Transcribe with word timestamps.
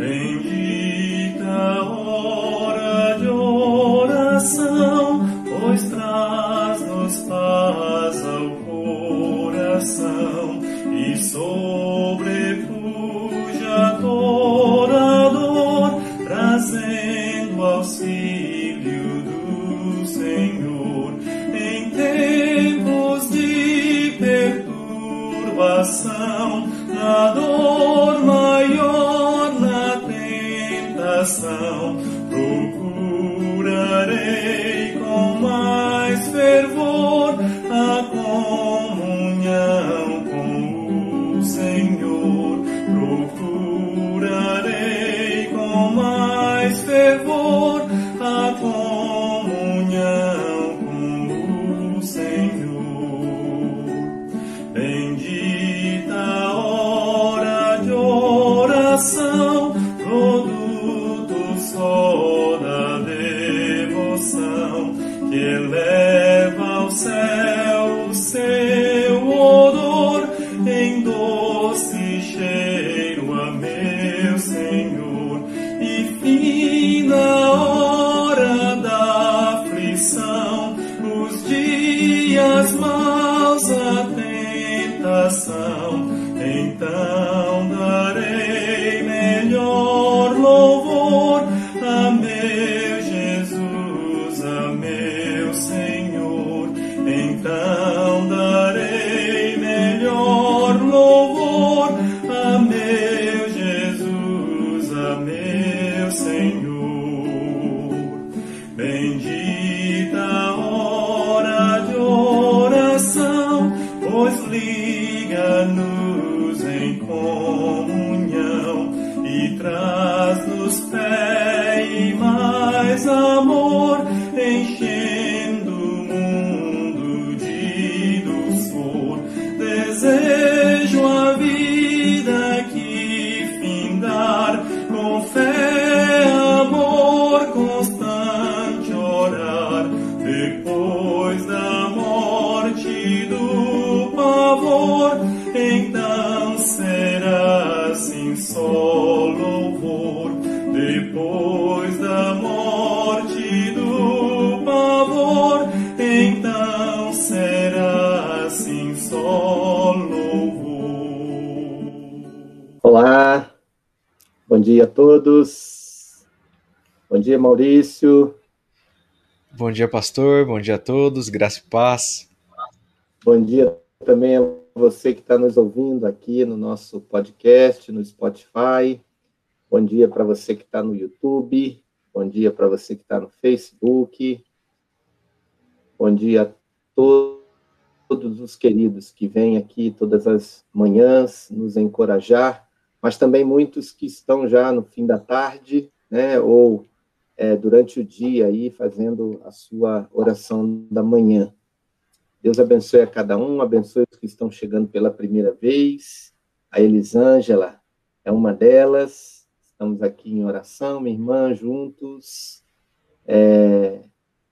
Bendita 0.00 0.89
mais 123.04 123.39
todos. 165.00 166.26
Bom 167.08 167.18
dia, 167.18 167.38
Maurício. 167.38 168.34
Bom 169.50 169.72
dia, 169.72 169.88
pastor. 169.88 170.44
Bom 170.44 170.60
dia 170.60 170.74
a 170.74 170.78
todos. 170.78 171.30
Graça 171.30 171.58
e 171.60 171.62
paz. 171.70 172.28
Bom 173.24 173.40
dia 173.40 173.74
também 174.04 174.36
a 174.36 174.42
você 174.74 175.14
que 175.14 175.20
está 175.20 175.38
nos 175.38 175.56
ouvindo 175.56 176.06
aqui 176.06 176.44
no 176.44 176.54
nosso 176.54 177.00
podcast, 177.00 177.90
no 177.90 178.04
Spotify. 178.04 179.00
Bom 179.70 179.82
dia 179.82 180.06
para 180.06 180.22
você 180.22 180.54
que 180.54 180.64
está 180.64 180.82
no 180.82 180.94
YouTube. 180.94 181.82
Bom 182.12 182.28
dia 182.28 182.52
para 182.52 182.68
você 182.68 182.94
que 182.94 183.00
está 183.00 183.18
no 183.18 183.30
Facebook. 183.30 184.44
Bom 185.98 186.14
dia 186.14 186.42
a 186.42 186.46
to- 186.94 187.40
todos 188.06 188.38
os 188.38 188.54
queridos 188.54 189.10
que 189.10 189.26
vêm 189.26 189.56
aqui 189.56 189.94
todas 189.98 190.26
as 190.26 190.62
manhãs 190.74 191.48
nos 191.50 191.78
encorajar, 191.78 192.68
mas 193.02 193.16
também 193.16 193.44
muitos 193.44 193.92
que 193.92 194.06
estão 194.06 194.48
já 194.48 194.72
no 194.72 194.82
fim 194.82 195.06
da 195.06 195.18
tarde, 195.18 195.90
né, 196.10 196.38
ou 196.40 196.86
é, 197.36 197.56
durante 197.56 198.00
o 198.00 198.04
dia 198.04 198.46
aí 198.46 198.70
fazendo 198.70 199.40
a 199.44 199.50
sua 199.50 200.08
oração 200.12 200.86
da 200.90 201.02
manhã. 201.02 201.52
Deus 202.42 202.58
abençoe 202.58 203.02
a 203.02 203.06
cada 203.06 203.36
um, 203.36 203.60
abençoe 203.60 204.04
os 204.10 204.18
que 204.18 204.26
estão 204.26 204.50
chegando 204.50 204.88
pela 204.88 205.10
primeira 205.10 205.52
vez. 205.52 206.32
A 206.70 206.80
Elisângela 206.80 207.80
é 208.24 208.32
uma 208.32 208.52
delas. 208.52 209.46
Estamos 209.62 210.02
aqui 210.02 210.30
em 210.30 210.44
oração, 210.44 211.00
minha 211.00 211.14
irmã, 211.14 211.54
juntos. 211.54 212.62
É, 213.26 214.02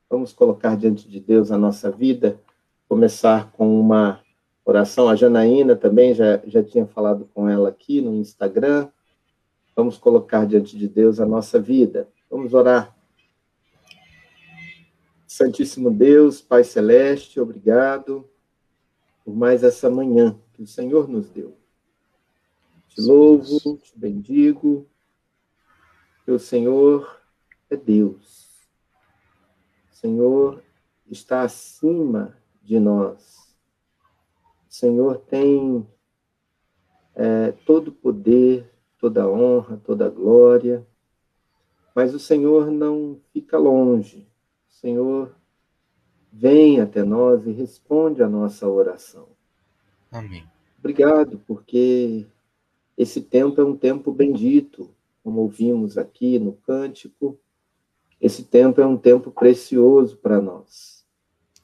vamos 0.08 0.32
colocar 0.32 0.76
diante 0.76 1.08
de 1.08 1.20
Deus 1.20 1.50
a 1.50 1.58
nossa 1.58 1.90
vida. 1.90 2.38
Começar 2.88 3.52
com 3.52 3.78
uma 3.80 4.20
oração. 4.70 5.08
A 5.08 5.16
Janaína 5.16 5.74
também 5.74 6.14
já, 6.14 6.40
já 6.46 6.62
tinha 6.62 6.86
falado 6.86 7.28
com 7.32 7.48
ela 7.48 7.68
aqui 7.68 8.00
no 8.00 8.14
Instagram. 8.14 8.88
Vamos 9.74 9.96
colocar 9.96 10.46
diante 10.46 10.76
de 10.76 10.88
Deus 10.88 11.20
a 11.20 11.26
nossa 11.26 11.60
vida. 11.60 12.08
Vamos 12.30 12.52
orar. 12.52 12.96
Santíssimo 15.26 15.90
Deus, 15.90 16.40
Pai 16.40 16.64
Celeste, 16.64 17.38
obrigado 17.38 18.28
por 19.24 19.36
mais 19.36 19.62
essa 19.62 19.90
manhã 19.90 20.38
que 20.54 20.62
o 20.62 20.66
Senhor 20.66 21.06
nos 21.06 21.28
deu. 21.28 21.56
Te 22.88 23.00
louvo, 23.02 23.76
te 23.76 23.96
bendigo, 23.96 24.88
que 26.24 26.32
o 26.32 26.38
Senhor 26.38 27.20
é 27.70 27.76
Deus. 27.76 28.68
O 29.92 29.94
Senhor 29.94 30.62
está 31.10 31.42
acima 31.42 32.36
de 32.62 32.80
nós. 32.80 33.47
O 34.78 34.80
Senhor 34.80 35.18
tem 35.28 35.84
é, 37.16 37.50
todo 37.66 37.88
o 37.88 37.92
poder, 37.92 38.72
toda 38.96 39.24
a 39.24 39.28
honra, 39.28 39.76
toda 39.84 40.06
a 40.06 40.08
glória, 40.08 40.86
mas 41.96 42.14
o 42.14 42.18
Senhor 42.20 42.70
não 42.70 43.20
fica 43.32 43.58
longe. 43.58 44.28
O 44.68 44.72
Senhor 44.72 45.34
vem 46.32 46.80
até 46.80 47.02
nós 47.02 47.44
e 47.44 47.50
responde 47.50 48.22
a 48.22 48.28
nossa 48.28 48.68
oração. 48.68 49.26
Amém. 50.12 50.44
Obrigado, 50.78 51.40
porque 51.44 52.24
esse 52.96 53.20
tempo 53.20 53.60
é 53.60 53.64
um 53.64 53.76
tempo 53.76 54.12
bendito, 54.12 54.94
como 55.24 55.40
ouvimos 55.40 55.98
aqui 55.98 56.38
no 56.38 56.52
cântico. 56.52 57.36
Esse 58.20 58.44
tempo 58.44 58.80
é 58.80 58.86
um 58.86 58.96
tempo 58.96 59.32
precioso 59.32 60.16
para 60.18 60.40
nós. 60.40 60.97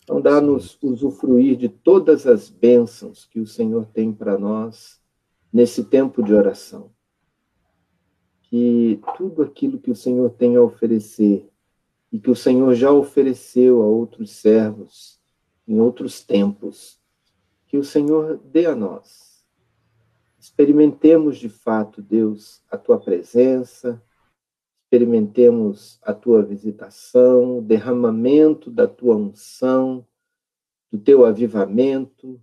Então, 0.05 0.21
dá-nos 0.21 0.79
usufruir 0.81 1.57
de 1.57 1.69
todas 1.69 2.27
as 2.27 2.49
bênçãos 2.49 3.25
que 3.25 3.41
o 3.41 3.47
Senhor 3.47 3.87
tem 3.87 4.13
para 4.13 4.39
nós 4.39 5.03
nesse 5.53 5.83
tempo 5.83 6.23
de 6.23 6.33
oração. 6.33 6.93
Que 8.43 9.01
tudo 9.17 9.43
aquilo 9.43 9.81
que 9.81 9.91
o 9.91 9.97
Senhor 9.97 10.31
tem 10.31 10.55
a 10.55 10.63
oferecer 10.63 11.49
e 12.13 12.21
que 12.21 12.31
o 12.31 12.37
Senhor 12.37 12.75
já 12.75 12.93
ofereceu 12.93 13.83
a 13.83 13.87
outros 13.87 14.31
servos 14.31 15.21
em 15.67 15.81
outros 15.81 16.23
tempos, 16.23 17.01
que 17.67 17.79
o 17.79 17.83
Senhor 17.83 18.39
dê 18.45 18.67
a 18.67 18.77
nós 18.77 19.35
experimentemos 20.45 21.39
de 21.39 21.49
fato, 21.49 22.03
Deus, 22.03 22.63
a 22.71 22.77
tua 22.77 23.01
presença, 23.01 24.03
experimentemos 24.95 25.99
a 26.03 26.15
tua 26.15 26.41
visitação, 26.41 27.59
o 27.59 27.63
derramamento 27.63 28.71
da 28.71 28.87
tua 28.87 29.17
unção, 29.17 30.07
do 30.91 30.99
teu 30.99 31.27
avivamento, 31.27 32.41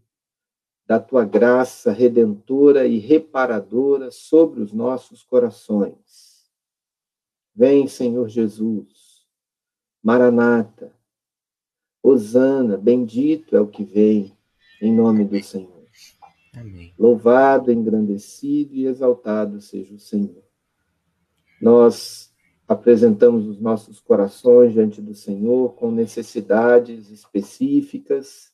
da 0.85 0.99
tua 0.99 1.23
graça 1.23 1.93
redentora 1.93 2.85
e 2.85 2.97
reparadora 2.97 4.11
sobre 4.11 4.61
os 4.61 4.73
nossos 4.73 5.23
corações. 5.23 6.51
Vem, 7.55 7.87
Senhor 7.87 8.27
Jesus. 8.27 9.25
Maranata. 10.03 10.93
Hosana, 12.03 12.77
bendito 12.77 13.55
é 13.55 13.61
o 13.61 13.67
que 13.67 13.83
vem, 13.83 14.35
em 14.81 14.93
nome 14.93 15.23
do 15.23 15.41
Senhor. 15.41 15.85
Amém. 16.53 16.93
Louvado, 16.97 17.71
engrandecido 17.71 18.73
e 18.73 18.87
exaltado 18.87 19.61
seja 19.61 19.93
o 19.93 19.99
Senhor. 19.99 20.43
Nós 21.61 22.30
apresentamos 22.71 23.47
os 23.47 23.59
nossos 23.59 23.99
corações 23.99 24.71
diante 24.71 25.01
do 25.01 25.13
Senhor 25.13 25.73
com 25.73 25.91
necessidades 25.91 27.09
específicas, 27.11 28.49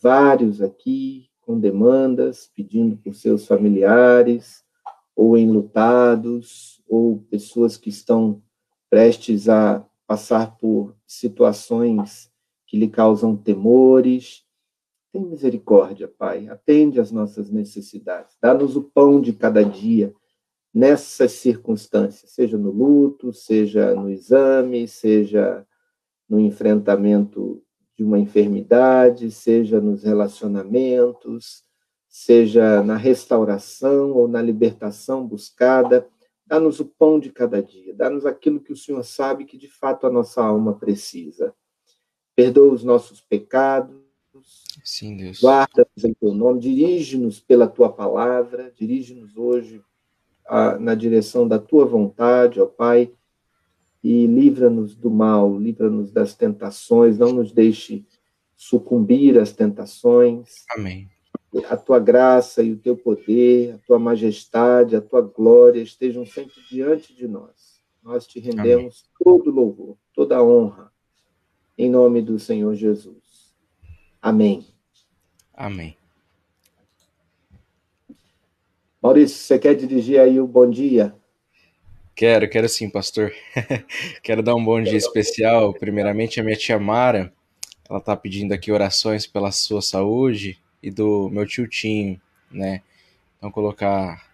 vários 0.00 0.62
aqui 0.62 1.28
com 1.42 1.60
demandas, 1.60 2.50
pedindo 2.54 2.96
por 2.96 3.14
seus 3.14 3.46
familiares, 3.46 4.64
ou 5.14 5.36
enlutados, 5.36 6.82
ou 6.88 7.18
pessoas 7.30 7.76
que 7.76 7.90
estão 7.90 8.42
prestes 8.88 9.46
a 9.46 9.84
passar 10.06 10.56
por 10.56 10.96
situações 11.06 12.32
que 12.66 12.78
lhe 12.78 12.88
causam 12.88 13.36
temores. 13.36 14.42
Tem 15.12 15.22
misericórdia, 15.22 16.08
Pai, 16.08 16.48
atende 16.48 16.98
às 16.98 17.12
nossas 17.12 17.50
necessidades, 17.50 18.38
dá-nos 18.40 18.74
o 18.74 18.82
pão 18.82 19.20
de 19.20 19.34
cada 19.34 19.62
dia 19.62 20.14
nessas 20.74 21.32
circunstâncias, 21.32 22.32
seja 22.32 22.58
no 22.58 22.72
luto, 22.72 23.32
seja 23.32 23.94
no 23.94 24.10
exame, 24.10 24.88
seja 24.88 25.64
no 26.28 26.40
enfrentamento 26.40 27.62
de 27.96 28.02
uma 28.02 28.18
enfermidade, 28.18 29.30
seja 29.30 29.80
nos 29.80 30.02
relacionamentos, 30.02 31.62
seja 32.08 32.82
na 32.82 32.96
restauração 32.96 34.10
ou 34.12 34.26
na 34.26 34.42
libertação 34.42 35.24
buscada. 35.24 36.08
Dá-nos 36.44 36.80
o 36.80 36.84
pão 36.84 37.20
de 37.20 37.30
cada 37.30 37.62
dia, 37.62 37.94
dá-nos 37.94 38.26
aquilo 38.26 38.60
que 38.60 38.72
o 38.72 38.76
Senhor 38.76 39.04
sabe 39.04 39.44
que 39.44 39.56
de 39.56 39.68
fato 39.68 40.08
a 40.08 40.10
nossa 40.10 40.42
alma 40.42 40.74
precisa. 40.74 41.54
Perdoa 42.34 42.72
os 42.72 42.82
nossos 42.82 43.20
pecados. 43.20 44.02
Sim, 44.82 45.16
Deus. 45.16 45.40
Guarda-nos 45.40 46.04
em 46.04 46.12
teu 46.12 46.34
nome, 46.34 46.58
dirige-nos 46.58 47.38
pela 47.38 47.68
tua 47.68 47.92
palavra, 47.92 48.72
dirige-nos 48.76 49.36
hoje 49.36 49.80
a, 50.46 50.78
na 50.78 50.94
direção 50.94 51.46
da 51.46 51.58
tua 51.58 51.84
vontade, 51.84 52.60
ó 52.60 52.66
Pai, 52.66 53.12
e 54.02 54.26
livra-nos 54.26 54.94
do 54.94 55.10
mal, 55.10 55.58
livra-nos 55.58 56.12
das 56.12 56.34
tentações, 56.34 57.18
não 57.18 57.32
nos 57.32 57.52
deixe 57.52 58.04
sucumbir 58.54 59.38
às 59.38 59.52
tentações. 59.52 60.64
Amém. 60.70 61.08
A 61.68 61.76
tua 61.76 61.98
graça 61.98 62.62
e 62.62 62.72
o 62.72 62.76
teu 62.76 62.96
poder, 62.96 63.74
a 63.74 63.78
tua 63.78 63.98
majestade, 63.98 64.96
a 64.96 65.00
tua 65.00 65.22
glória 65.22 65.80
estejam 65.80 66.26
sempre 66.26 66.54
diante 66.68 67.14
de 67.14 67.28
nós. 67.28 67.80
Nós 68.02 68.26
te 68.26 68.38
rendemos 68.40 69.04
Amém. 69.04 69.38
todo 69.38 69.50
louvor, 69.50 69.96
toda 70.12 70.42
honra, 70.42 70.92
em 71.78 71.88
nome 71.88 72.20
do 72.20 72.38
Senhor 72.38 72.74
Jesus. 72.74 73.54
Amém. 74.20 74.66
Amém. 75.54 75.96
Maurício, 79.04 79.36
você 79.36 79.58
quer 79.58 79.74
dirigir 79.74 80.18
aí 80.18 80.40
o 80.40 80.46
bom 80.46 80.66
dia? 80.66 81.14
Quero, 82.14 82.48
quero 82.48 82.66
sim, 82.70 82.88
pastor. 82.88 83.34
quero 84.24 84.42
dar 84.42 84.54
um 84.54 84.64
bom 84.64 84.82
dia 84.82 84.96
especial. 84.96 85.74
Primeiramente, 85.74 86.40
a 86.40 86.42
minha 86.42 86.56
tia 86.56 86.78
Mara, 86.78 87.30
ela 87.86 88.00
tá 88.00 88.16
pedindo 88.16 88.54
aqui 88.54 88.72
orações 88.72 89.26
pela 89.26 89.52
sua 89.52 89.82
saúde 89.82 90.58
e 90.82 90.90
do 90.90 91.28
meu 91.28 91.46
tio 91.46 91.68
Tinho, 91.68 92.18
né? 92.50 92.80
Então, 93.36 93.50
colocar 93.50 94.26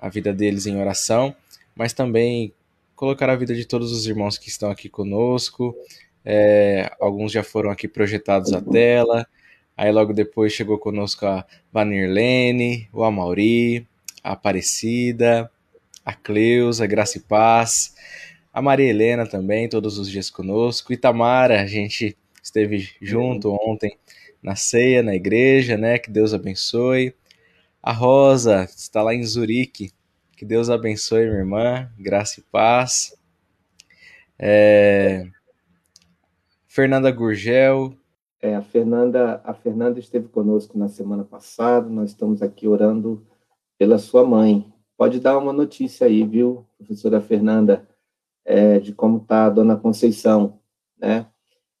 a 0.00 0.08
vida 0.08 0.32
deles 0.32 0.64
em 0.64 0.80
oração, 0.80 1.36
mas 1.76 1.92
também 1.92 2.54
colocar 2.96 3.28
a 3.28 3.36
vida 3.36 3.54
de 3.54 3.66
todos 3.66 3.92
os 3.92 4.06
irmãos 4.06 4.38
que 4.38 4.48
estão 4.48 4.70
aqui 4.70 4.88
conosco. 4.88 5.76
É, 6.24 6.90
alguns 6.98 7.30
já 7.30 7.42
foram 7.42 7.70
aqui 7.70 7.86
projetados 7.86 8.54
à 8.54 8.62
tela. 8.62 9.26
Aí 9.76 9.92
logo 9.92 10.14
depois 10.14 10.54
chegou 10.54 10.78
conosco 10.78 11.26
a 11.26 11.44
Vanirlene, 11.70 12.88
o 12.90 13.04
Amauri, 13.04 13.86
a 14.22 14.32
Aparecida, 14.32 15.50
a 16.04 16.12
Cleusa, 16.12 16.86
Graça 16.86 17.18
e 17.18 17.20
Paz, 17.20 17.94
a 18.52 18.62
Maria 18.62 18.88
Helena 18.88 19.26
também, 19.26 19.68
todos 19.68 19.98
os 19.98 20.10
dias 20.10 20.30
conosco, 20.30 20.92
Itamara, 20.92 21.60
a 21.60 21.66
gente 21.66 22.16
esteve 22.42 22.88
junto 23.00 23.52
ontem 23.52 23.96
na 24.42 24.56
ceia, 24.56 25.02
na 25.02 25.14
igreja, 25.14 25.76
né? 25.76 25.98
Que 25.98 26.10
Deus 26.10 26.32
abençoe. 26.32 27.14
A 27.82 27.92
Rosa 27.92 28.64
está 28.64 29.02
lá 29.02 29.14
em 29.14 29.22
Zurique, 29.22 29.92
que 30.36 30.44
Deus 30.44 30.70
abençoe, 30.70 31.26
minha 31.26 31.38
irmã, 31.38 31.90
graça 31.98 32.40
e 32.40 32.42
paz. 32.44 33.16
É... 34.38 35.26
Fernanda 36.66 37.10
Gurgel. 37.10 37.94
É, 38.40 38.54
a 38.54 38.62
Fernanda, 38.62 39.40
a 39.44 39.52
Fernanda 39.52 39.98
esteve 39.98 40.28
conosco 40.28 40.78
na 40.78 40.88
semana 40.88 41.24
passada. 41.24 41.88
Nós 41.88 42.10
estamos 42.10 42.40
aqui 42.40 42.68
orando 42.68 43.26
pela 43.78 43.96
sua 43.96 44.26
mãe. 44.26 44.70
Pode 44.96 45.20
dar 45.20 45.38
uma 45.38 45.52
notícia 45.52 46.06
aí, 46.06 46.24
viu, 46.24 46.66
professora 46.76 47.20
Fernanda, 47.20 47.88
é, 48.44 48.80
de 48.80 48.92
como 48.92 49.18
está 49.18 49.46
a 49.46 49.50
dona 49.50 49.76
Conceição, 49.76 50.58
né? 50.98 51.26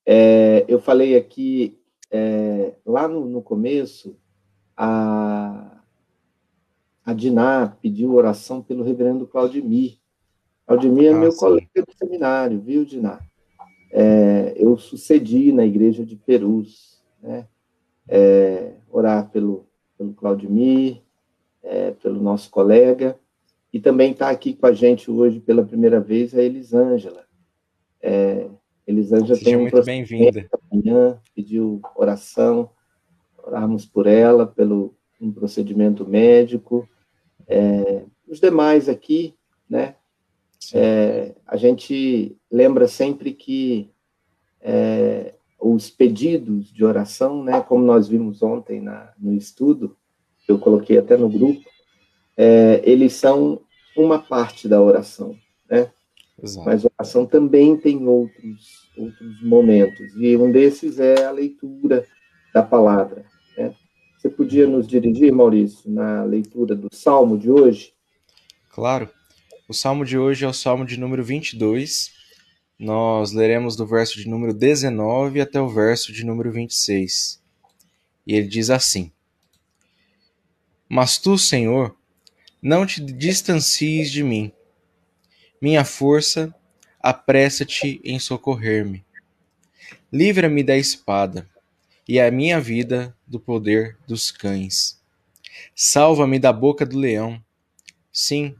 É, 0.06 0.64
eu 0.68 0.80
falei 0.80 1.16
aqui, 1.16 1.78
é, 2.10 2.74
lá 2.86 3.08
no, 3.08 3.26
no, 3.26 3.42
começo, 3.42 4.16
a, 4.76 5.82
a 7.04 7.12
Diná 7.12 7.76
pediu 7.82 8.14
oração 8.14 8.62
pelo 8.62 8.84
reverendo. 8.84 9.26
Claudimir 9.26 9.98
é 10.66 11.08
ah, 11.12 11.18
meu 11.18 11.32
sim. 11.32 11.38
colega 11.38 11.82
do 11.86 11.92
seminário, 11.92 12.60
viu, 12.60 12.84
Diná? 12.84 13.20
É, 13.90 14.54
eu 14.56 14.76
sucedi 14.78 15.50
na 15.52 15.66
igreja 15.66 16.04
de 16.04 16.14
Perus, 16.14 17.02
né? 17.20 17.48
É, 18.06 18.74
orar 18.90 19.30
pelo, 19.30 19.66
pelo 19.98 20.14
Claudimir, 20.14 21.02
é, 21.62 21.90
pelo 21.92 22.20
nosso 22.20 22.50
colega, 22.50 23.18
e 23.72 23.78
também 23.78 24.12
está 24.12 24.30
aqui 24.30 24.54
com 24.54 24.66
a 24.66 24.72
gente 24.72 25.10
hoje 25.10 25.40
pela 25.40 25.64
primeira 25.64 26.00
vez 26.00 26.34
a 26.34 26.42
Elisângela. 26.42 27.24
É, 28.00 28.48
Elisângela 28.86 29.34
Seja 29.34 29.44
tem 29.44 29.56
um 29.56 29.62
muito 29.62 29.82
bem-vinda. 29.82 30.48
Amanhã 30.70 31.20
pediu 31.34 31.80
oração, 31.94 32.70
orarmos 33.36 33.84
por 33.84 34.06
ela, 34.06 34.46
pelo 34.46 34.94
um 35.20 35.30
procedimento 35.30 36.08
médico. 36.08 36.88
É, 37.46 38.04
os 38.26 38.40
demais 38.40 38.88
aqui, 38.88 39.34
né? 39.68 39.96
É, 40.72 41.34
a 41.46 41.56
gente 41.56 42.36
lembra 42.50 42.88
sempre 42.88 43.32
que 43.32 43.90
é, 44.60 45.34
os 45.60 45.90
pedidos 45.90 46.72
de 46.72 46.84
oração, 46.84 47.42
né, 47.42 47.60
como 47.60 47.84
nós 47.84 48.08
vimos 48.08 48.42
ontem 48.42 48.80
na, 48.80 49.12
no 49.18 49.34
estudo, 49.34 49.96
eu 50.48 50.58
coloquei 50.58 50.98
até 50.98 51.16
no 51.16 51.28
grupo, 51.28 51.62
é, 52.36 52.80
eles 52.84 53.12
são 53.12 53.60
uma 53.96 54.18
parte 54.18 54.66
da 54.66 54.80
oração, 54.80 55.36
né? 55.68 55.90
Exato. 56.42 56.66
Mas 56.66 56.84
a 56.84 56.90
oração 56.98 57.26
também 57.26 57.76
tem 57.76 58.06
outros, 58.06 58.88
outros 58.96 59.42
momentos, 59.42 60.14
e 60.16 60.36
um 60.36 60.50
desses 60.50 60.98
é 60.98 61.24
a 61.24 61.32
leitura 61.32 62.06
da 62.54 62.62
palavra. 62.62 63.24
Né? 63.56 63.74
Você 64.16 64.28
podia 64.28 64.66
nos 64.66 64.86
dirigir, 64.86 65.32
Maurício, 65.32 65.90
na 65.90 66.22
leitura 66.24 66.76
do 66.76 66.88
Salmo 66.92 67.36
de 67.36 67.50
hoje? 67.50 67.92
Claro. 68.70 69.10
O 69.68 69.74
Salmo 69.74 70.04
de 70.04 70.16
hoje 70.16 70.44
é 70.44 70.48
o 70.48 70.52
Salmo 70.52 70.86
de 70.86 70.98
número 70.98 71.22
22. 71.24 72.12
Nós 72.78 73.32
leremos 73.32 73.74
do 73.74 73.84
verso 73.84 74.16
de 74.16 74.28
número 74.28 74.54
19 74.54 75.40
até 75.40 75.60
o 75.60 75.68
verso 75.68 76.12
de 76.12 76.24
número 76.24 76.52
26. 76.52 77.42
E 78.26 78.34
ele 78.34 78.46
diz 78.46 78.70
assim: 78.70 79.10
mas 80.88 81.18
tu, 81.18 81.36
Senhor, 81.36 81.96
não 82.62 82.86
te 82.86 83.00
distancies 83.00 84.10
de 84.10 84.22
mim. 84.22 84.52
Minha 85.60 85.84
força, 85.84 86.54
apressa-te 87.00 88.00
em 88.04 88.18
socorrer-me. 88.18 89.04
Livra-me 90.12 90.62
da 90.62 90.76
espada 90.76 91.48
e 92.08 92.18
a 92.18 92.30
minha 92.30 92.60
vida 92.60 93.14
do 93.26 93.38
poder 93.38 93.96
dos 94.06 94.30
cães. 94.30 94.98
Salva-me 95.74 96.38
da 96.38 96.52
boca 96.52 96.86
do 96.86 96.98
leão. 96.98 97.42
Sim, 98.10 98.54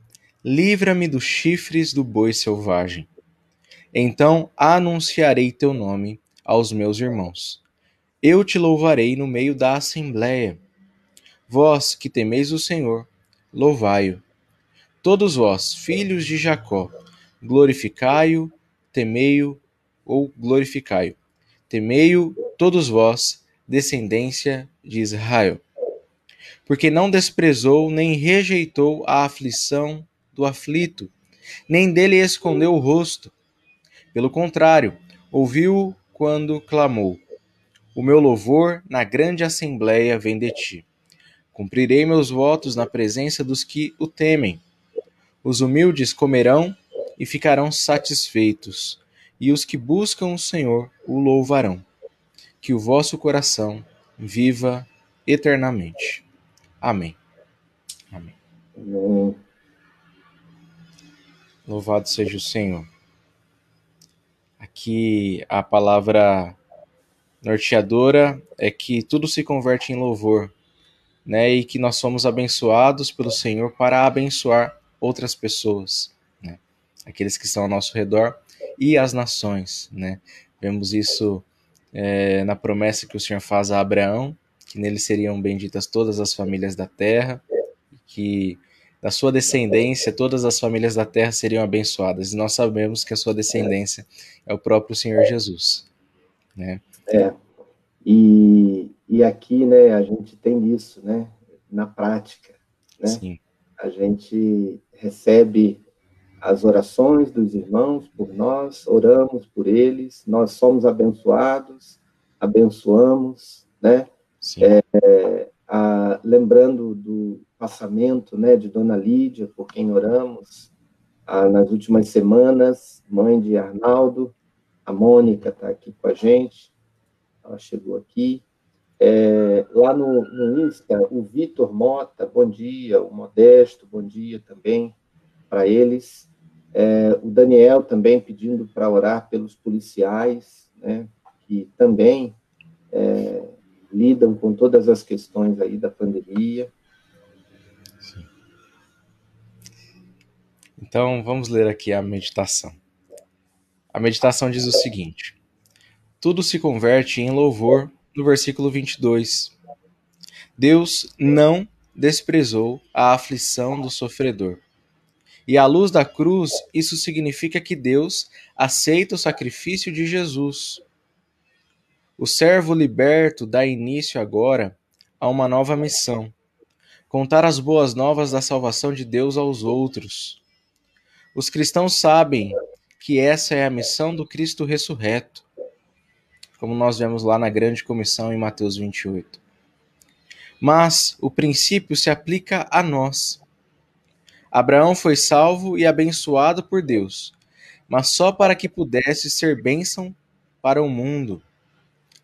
livra-me 0.45 1.09
dos 1.09 1.25
chifres 1.25 1.93
do 1.93 2.05
boi 2.05 2.33
selvagem. 2.33 3.09
Então 3.95 4.51
anunciarei 4.57 5.51
teu 5.51 5.73
nome 5.73 6.21
aos 6.45 6.73
meus 6.73 7.01
irmãos. 7.01 7.63
Eu 8.23 8.45
te 8.45 8.59
louvarei 8.59 9.17
no 9.17 9.27
meio 9.27 9.55
da 9.55 9.75
assembléia. 9.75 10.59
Vós 11.49 11.95
que 11.95 12.11
temeis 12.11 12.53
o 12.53 12.59
Senhor, 12.59 13.09
louvai-o. 13.51 14.23
Todos 15.03 15.35
vós, 15.35 15.73
filhos 15.73 16.27
de 16.27 16.37
Jacó, 16.37 16.91
glorificai-o, 17.43 18.53
temei-o 18.93 19.59
ou 20.05 20.31
glorificai-o. 20.37 21.17
Temei-o 21.67 22.35
todos 22.59 22.89
vós, 22.89 23.43
descendência 23.67 24.69
de 24.85 25.01
Israel. 25.01 25.59
Porque 26.67 26.91
não 26.91 27.11
desprezou 27.11 27.91
nem 27.91 28.13
rejeitou 28.13 29.03
a 29.07 29.25
aflição 29.25 30.07
do 30.35 30.45
aflito, 30.45 31.11
nem 31.67 31.91
dele 31.91 32.17
escondeu 32.17 32.75
o 32.75 32.79
rosto. 32.79 33.33
Pelo 34.13 34.29
contrário, 34.29 34.99
ouviu 35.33 35.97
quando 36.13 36.61
clamou: 36.61 37.19
O 37.95 38.03
meu 38.03 38.21
louvor 38.21 38.83
na 38.87 39.03
grande 39.03 39.45
assembleia 39.45 40.19
vem 40.19 40.39
de 40.39 40.51
ti. 40.51 40.88
Cumprirei 41.59 42.07
meus 42.07 42.31
votos 42.31 42.77
na 42.77 42.87
presença 42.87 43.43
dos 43.43 43.65
que 43.65 43.93
o 43.99 44.07
temem. 44.07 44.61
Os 45.43 45.61
humildes 45.61 46.13
comerão 46.13 46.73
e 47.19 47.27
ficarão 47.27 47.73
satisfeitos, 47.73 49.01
e 49.41 49.51
os 49.51 49.65
que 49.65 49.77
buscam 49.77 50.29
o 50.29 50.39
Senhor 50.39 50.89
o 51.05 51.19
louvarão. 51.19 51.85
Que 52.61 52.73
o 52.73 52.79
vosso 52.79 53.19
coração 53.19 53.85
viva 54.17 54.87
eternamente. 55.27 56.25
Amém. 56.81 57.17
Amém. 58.13 58.37
Louvado 61.67 62.09
seja 62.09 62.37
o 62.37 62.41
Senhor. 62.41 62.87
Aqui 64.61 65.45
a 65.49 65.61
palavra 65.65 66.55
norteadora 67.43 68.41
é 68.57 68.71
que 68.71 69.03
tudo 69.03 69.27
se 69.27 69.43
converte 69.43 69.93
em 69.93 69.97
louvor, 69.97 70.53
né? 71.29 71.51
E 71.51 71.63
que 71.63 71.79
nós 71.79 71.97
somos 71.97 72.25
abençoados 72.25 73.13
pelo 73.13 73.31
Senhor 73.31 73.73
para 73.73 74.07
abençoar 74.07 74.75
outras 74.99 75.35
pessoas, 75.35 76.11
né? 76.43 76.59
Aqueles 77.05 77.37
que 77.37 77.45
estão 77.45 77.65
ao 77.65 77.69
nosso 77.69 77.95
redor 77.95 78.35
e 78.79 78.97
as 78.97 79.13
nações, 79.13 79.91
né? 79.93 80.23
Vemos 80.61 80.95
isso 80.95 81.45
é, 81.93 82.43
na 82.45 82.57
promessa 82.57 83.07
que 83.07 83.17
o 83.17 83.21
Senhor 83.21 83.41
faz 83.41 83.71
a 83.71 83.79
Abraão, 83.79 84.35
que 84.67 84.79
nele 84.79 84.99
seriam 84.99 85.41
benditas 85.41 85.87
todas 85.87 86.19
as 86.19 86.33
famílias 86.33 86.75
da 86.75 86.87
terra, 86.87 87.43
que 88.07 88.59
da 89.03 89.11
sua 89.11 89.31
descendência 89.31 90.11
todas 90.11 90.47
as 90.47 90.59
famílias 90.59 90.95
da 90.95 91.05
terra 91.05 91.31
seriam 91.31 91.63
abençoadas. 91.63 92.33
E 92.33 92.37
nós 92.37 92.55
sabemos 92.55 93.05
que 93.05 93.13
a 93.13 93.17
sua 93.17 93.35
descendência 93.35 94.07
é 94.47 94.55
o 94.55 94.59
próprio 94.59 94.97
Senhor 94.97 95.23
Jesus, 95.25 95.87
né? 96.57 96.81
É. 97.07 97.33
E, 98.05 98.91
e 99.09 99.25
aqui, 99.25 99.65
né, 99.65 99.95
a 99.95 100.03
gente 100.03 100.37
tem 100.37 100.73
isso, 100.73 101.05
né, 101.05 101.31
na 101.71 101.87
prática, 101.87 102.55
né? 103.01 103.07
Sim. 103.07 103.39
A 103.79 103.89
gente 103.89 104.83
recebe 104.93 105.81
as 106.41 106.65
orações 106.65 107.31
dos 107.31 107.55
irmãos 107.55 108.09
por 108.09 108.33
nós, 108.33 108.87
oramos 108.87 109.47
por 109.47 109.67
eles, 109.67 110.25
nós 110.27 110.53
somos 110.53 110.85
abençoados, 110.85 112.01
abençoamos, 112.39 113.67
né? 113.81 114.07
É, 114.61 115.51
a, 115.67 116.21
lembrando 116.23 116.95
do 116.95 117.41
passamento, 117.59 118.39
né, 118.39 118.57
de 118.57 118.69
Dona 118.69 118.97
Lídia, 118.97 119.49
por 119.49 119.67
quem 119.67 119.91
oramos 119.91 120.73
a, 121.27 121.49
nas 121.49 121.71
últimas 121.71 122.09
semanas, 122.09 123.03
mãe 123.09 123.41
de 123.41 123.57
Arnaldo, 123.57 124.35
a 124.87 124.93
Mônica 124.93 125.51
está 125.51 125.69
aqui 125.69 125.93
com 125.93 126.09
a 126.09 126.15
gente, 126.15 126.73
ela 127.45 127.59
chegou 127.59 127.97
aqui. 127.97 128.43
É, 129.01 129.65
lá 129.73 129.95
no, 129.95 130.23
no 130.23 130.67
Insta, 130.67 131.01
o 131.11 131.23
Vitor 131.23 131.73
Mota, 131.73 132.27
bom 132.27 132.49
dia, 132.49 133.01
o 133.01 133.15
Modesto, 133.15 133.87
bom 133.87 134.03
dia 134.03 134.41
também 134.41 134.95
para 135.49 135.67
eles. 135.67 136.29
É, 136.75 137.19
o 137.23 137.31
Daniel 137.31 137.83
também 137.83 138.21
pedindo 138.21 138.67
para 138.67 138.91
orar 138.91 139.29
pelos 139.29 139.55
policiais, 139.55 140.71
né, 140.77 141.09
que 141.47 141.71
também 141.77 142.35
é, 142.93 143.49
lidam 143.93 144.35
com 144.35 144.53
todas 144.53 144.89
as 144.89 145.03
questões 145.03 145.61
aí 145.61 145.77
da 145.79 145.91
pandemia. 145.91 146.71
Sim. 148.01 148.25
Então, 150.81 151.23
vamos 151.23 151.49
ler 151.49 151.69
aqui 151.69 151.93
a 151.93 152.03
meditação. 152.03 152.73
A 153.93 154.01
meditação 154.01 154.51
diz 154.51 154.67
o 154.67 154.73
seguinte: 154.73 155.41
Tudo 156.21 156.43
se 156.43 156.59
converte 156.59 157.21
em 157.21 157.31
louvor 157.31 157.91
no 158.19 158.25
versículo 158.25 158.69
22. 158.69 159.57
Deus 160.59 161.15
não 161.17 161.67
desprezou 161.95 162.83
a 162.93 163.15
aflição 163.15 163.81
do 163.81 163.89
sofredor 163.89 164.59
e 165.49 165.57
à 165.57 165.65
luz 165.65 165.91
da 165.91 166.05
cruz, 166.05 166.51
isso 166.75 166.95
significa 166.95 167.59
que 167.59 167.75
Deus 167.75 168.29
aceita 168.55 169.15
o 169.15 169.19
sacrifício 169.19 169.91
de 169.91 170.07
Jesus. 170.07 170.79
O 172.19 172.27
servo 172.27 172.75
liberto 172.75 173.47
dá 173.47 173.65
início 173.65 174.21
agora 174.21 174.77
a 175.19 175.27
uma 175.27 175.49
nova 175.49 175.75
missão: 175.75 176.31
contar 177.09 177.47
as 177.47 177.59
boas 177.59 177.95
novas 177.95 178.33
da 178.33 178.43
salvação 178.43 178.93
de 178.93 179.07
Deus 179.07 179.39
aos 179.39 179.63
outros. 179.63 180.43
Os 181.35 181.49
cristãos 181.49 181.95
sabem 181.95 182.53
que 183.01 183.19
essa 183.19 183.55
é 183.55 183.65
a 183.65 183.71
missão 183.71 184.15
do 184.15 184.27
Cristo 184.27 184.67
ressurreto, 184.67 185.48
como 186.59 186.75
nós 186.75 186.99
vemos 186.99 187.23
lá 187.23 187.39
na 187.39 187.49
grande 187.49 187.85
comissão 187.85 188.33
em 188.33 188.37
Mateus 188.37 188.77
28. 188.77 189.41
Mas 190.61 191.17
o 191.21 191.31
princípio 191.31 191.97
se 191.97 192.11
aplica 192.11 192.67
a 192.71 192.83
nós. 192.83 193.41
Abraão 194.51 194.95
foi 194.95 195.15
salvo 195.15 195.79
e 195.79 195.87
abençoado 195.87 196.63
por 196.63 196.83
Deus, 196.83 197.33
mas 197.87 198.09
só 198.09 198.33
para 198.33 198.57
que 198.57 198.69
pudesse 198.69 199.31
ser 199.31 199.63
bênção 199.63 200.15
para 200.61 200.83
o 200.83 200.89
mundo. 200.89 201.43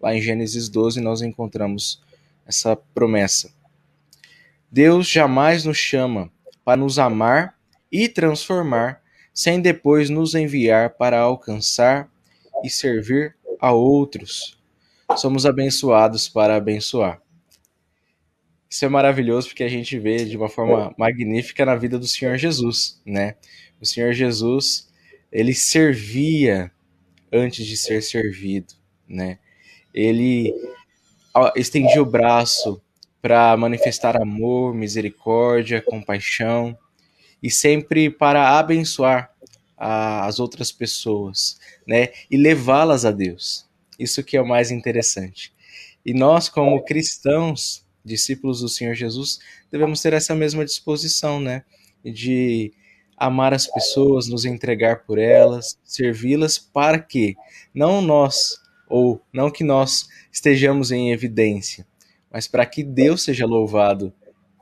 Lá 0.00 0.14
em 0.14 0.20
Gênesis 0.20 0.68
12 0.68 1.00
nós 1.00 1.22
encontramos 1.22 2.02
essa 2.46 2.76
promessa. 2.76 3.52
Deus 4.70 5.08
jamais 5.08 5.64
nos 5.64 5.78
chama 5.78 6.30
para 6.64 6.76
nos 6.76 6.98
amar 6.98 7.56
e 7.92 8.08
transformar, 8.08 9.00
sem 9.32 9.60
depois 9.60 10.10
nos 10.10 10.34
enviar 10.34 10.90
para 10.90 11.20
alcançar 11.20 12.08
e 12.64 12.70
servir 12.70 13.36
a 13.64 13.72
outros. 13.72 14.58
Somos 15.16 15.46
abençoados 15.46 16.28
para 16.28 16.54
abençoar. 16.54 17.22
Isso 18.68 18.84
é 18.84 18.88
maravilhoso 18.88 19.48
porque 19.48 19.64
a 19.64 19.68
gente 19.68 19.98
vê 19.98 20.26
de 20.26 20.36
uma 20.36 20.50
forma 20.50 20.94
magnífica 20.98 21.64
na 21.64 21.74
vida 21.74 21.98
do 21.98 22.06
Senhor 22.06 22.36
Jesus, 22.36 23.00
né? 23.06 23.36
O 23.80 23.86
Senhor 23.86 24.12
Jesus, 24.12 24.92
ele 25.32 25.54
servia 25.54 26.70
antes 27.32 27.64
de 27.64 27.74
ser 27.76 28.02
servido, 28.02 28.74
né? 29.08 29.38
Ele 29.94 30.52
estendia 31.56 32.02
o 32.02 32.06
braço 32.06 32.82
para 33.22 33.56
manifestar 33.56 34.20
amor, 34.20 34.74
misericórdia, 34.74 35.80
compaixão 35.80 36.76
e 37.42 37.50
sempre 37.50 38.10
para 38.10 38.58
abençoar 38.58 39.33
as 39.76 40.38
outras 40.38 40.70
pessoas, 40.70 41.58
né? 41.86 42.08
E 42.30 42.36
levá-las 42.36 43.04
a 43.04 43.10
Deus. 43.10 43.66
Isso 43.98 44.22
que 44.22 44.36
é 44.36 44.40
o 44.40 44.46
mais 44.46 44.70
interessante. 44.70 45.52
E 46.04 46.12
nós, 46.12 46.48
como 46.48 46.84
cristãos, 46.84 47.84
discípulos 48.04 48.60
do 48.60 48.68
Senhor 48.68 48.94
Jesus, 48.94 49.38
devemos 49.70 50.00
ter 50.00 50.12
essa 50.12 50.34
mesma 50.34 50.64
disposição, 50.64 51.40
né? 51.40 51.64
De 52.04 52.72
amar 53.16 53.54
as 53.54 53.66
pessoas, 53.66 54.28
nos 54.28 54.44
entregar 54.44 55.04
por 55.04 55.18
elas, 55.18 55.78
servi-las 55.84 56.58
para 56.58 56.98
que 56.98 57.36
não 57.72 58.02
nós 58.02 58.58
ou 58.88 59.20
não 59.32 59.50
que 59.50 59.64
nós 59.64 60.08
estejamos 60.30 60.92
em 60.92 61.10
evidência, 61.12 61.86
mas 62.30 62.46
para 62.46 62.66
que 62.66 62.82
Deus 62.82 63.24
seja 63.24 63.46
louvado 63.46 64.12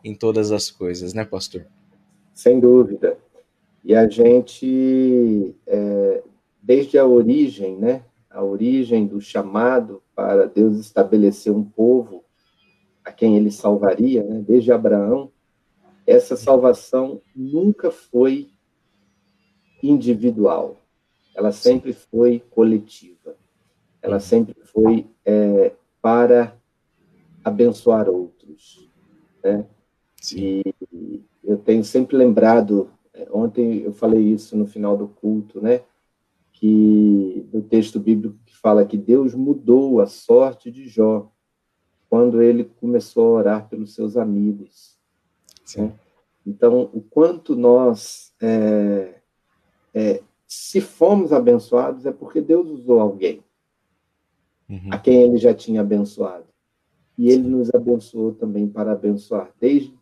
em 0.05 0.15
todas 0.15 0.53
as 0.53 0.71
coisas, 0.71 1.13
né, 1.13 1.25
pastor? 1.25 1.67
Sem 2.35 2.61
dúvida. 2.61 3.19
E 3.85 3.95
a 3.95 4.09
gente, 4.09 5.55
é, 5.67 6.23
desde 6.63 6.99
a 6.99 7.07
origem, 7.07 7.77
né, 7.77 8.05
a 8.31 8.43
origem 8.43 9.07
do 9.07 9.21
chamado 9.21 10.03
para 10.15 10.47
Deus 10.47 10.79
estabelecer 10.79 11.53
um 11.53 11.65
povo 11.65 12.25
a 13.05 13.13
quem 13.13 13.37
ele 13.37 13.51
salvaria, 13.51 14.23
né, 14.23 14.43
desde 14.47 14.73
Abraão, 14.73 15.31
essa 16.07 16.37
salvação 16.37 17.21
nunca 17.35 17.91
foi 17.91 18.49
individual, 19.83 20.81
ela 21.35 21.51
sempre 21.53 21.93
foi 21.93 22.43
coletiva, 22.51 23.37
ela 24.01 24.21
sempre 24.21 24.55
foi 24.65 25.07
é, 25.25 25.73
para 26.01 26.57
abençoar 27.45 28.09
outros, 28.09 28.89
né? 29.43 29.67
Sim. 30.21 30.63
E 30.93 31.25
eu 31.43 31.57
tenho 31.59 31.85
sempre 31.85 32.17
lembrado, 32.17 32.91
ontem 33.31 33.83
eu 33.83 33.93
falei 33.93 34.23
isso 34.23 34.57
no 34.57 34.67
final 34.67 34.97
do 34.97 35.09
culto, 35.09 35.61
né? 35.61 35.83
Que 36.53 37.47
do 37.51 37.63
texto 37.63 37.99
bíblico 37.99 38.39
que 38.45 38.57
fala 38.57 38.87
que 38.87 38.97
Deus 38.97 39.35
mudou 39.35 40.01
a 40.01 40.07
sorte 40.07 40.71
de 40.71 40.89
Jó 40.89 41.31
quando 42.09 42.43
ele 42.43 42.65
começou 42.65 43.27
a 43.27 43.39
orar 43.39 43.69
pelos 43.69 43.95
seus 43.95 44.17
amigos. 44.17 44.99
Né? 45.77 45.93
Então, 46.47 46.91
o 46.93 47.01
quanto 47.01 47.57
nós, 47.57 48.35
é, 48.41 49.15
é, 49.95 50.23
se 50.47 50.81
fomos 50.81 51.33
abençoados, 51.33 52.05
é 52.05 52.13
porque 52.13 52.41
Deus 52.41 52.69
usou 52.69 53.01
alguém 53.01 53.43
uhum. 54.69 54.89
a 54.91 54.99
quem 54.99 55.23
ele 55.23 55.39
já 55.39 55.55
tinha 55.55 55.81
abençoado. 55.81 56.47
E 57.17 57.31
ele 57.31 57.49
nos 57.49 57.73
abençoou 57.75 58.33
também 58.33 58.69
para 58.69 58.93
abençoar. 58.93 59.51
Desde 59.59 59.95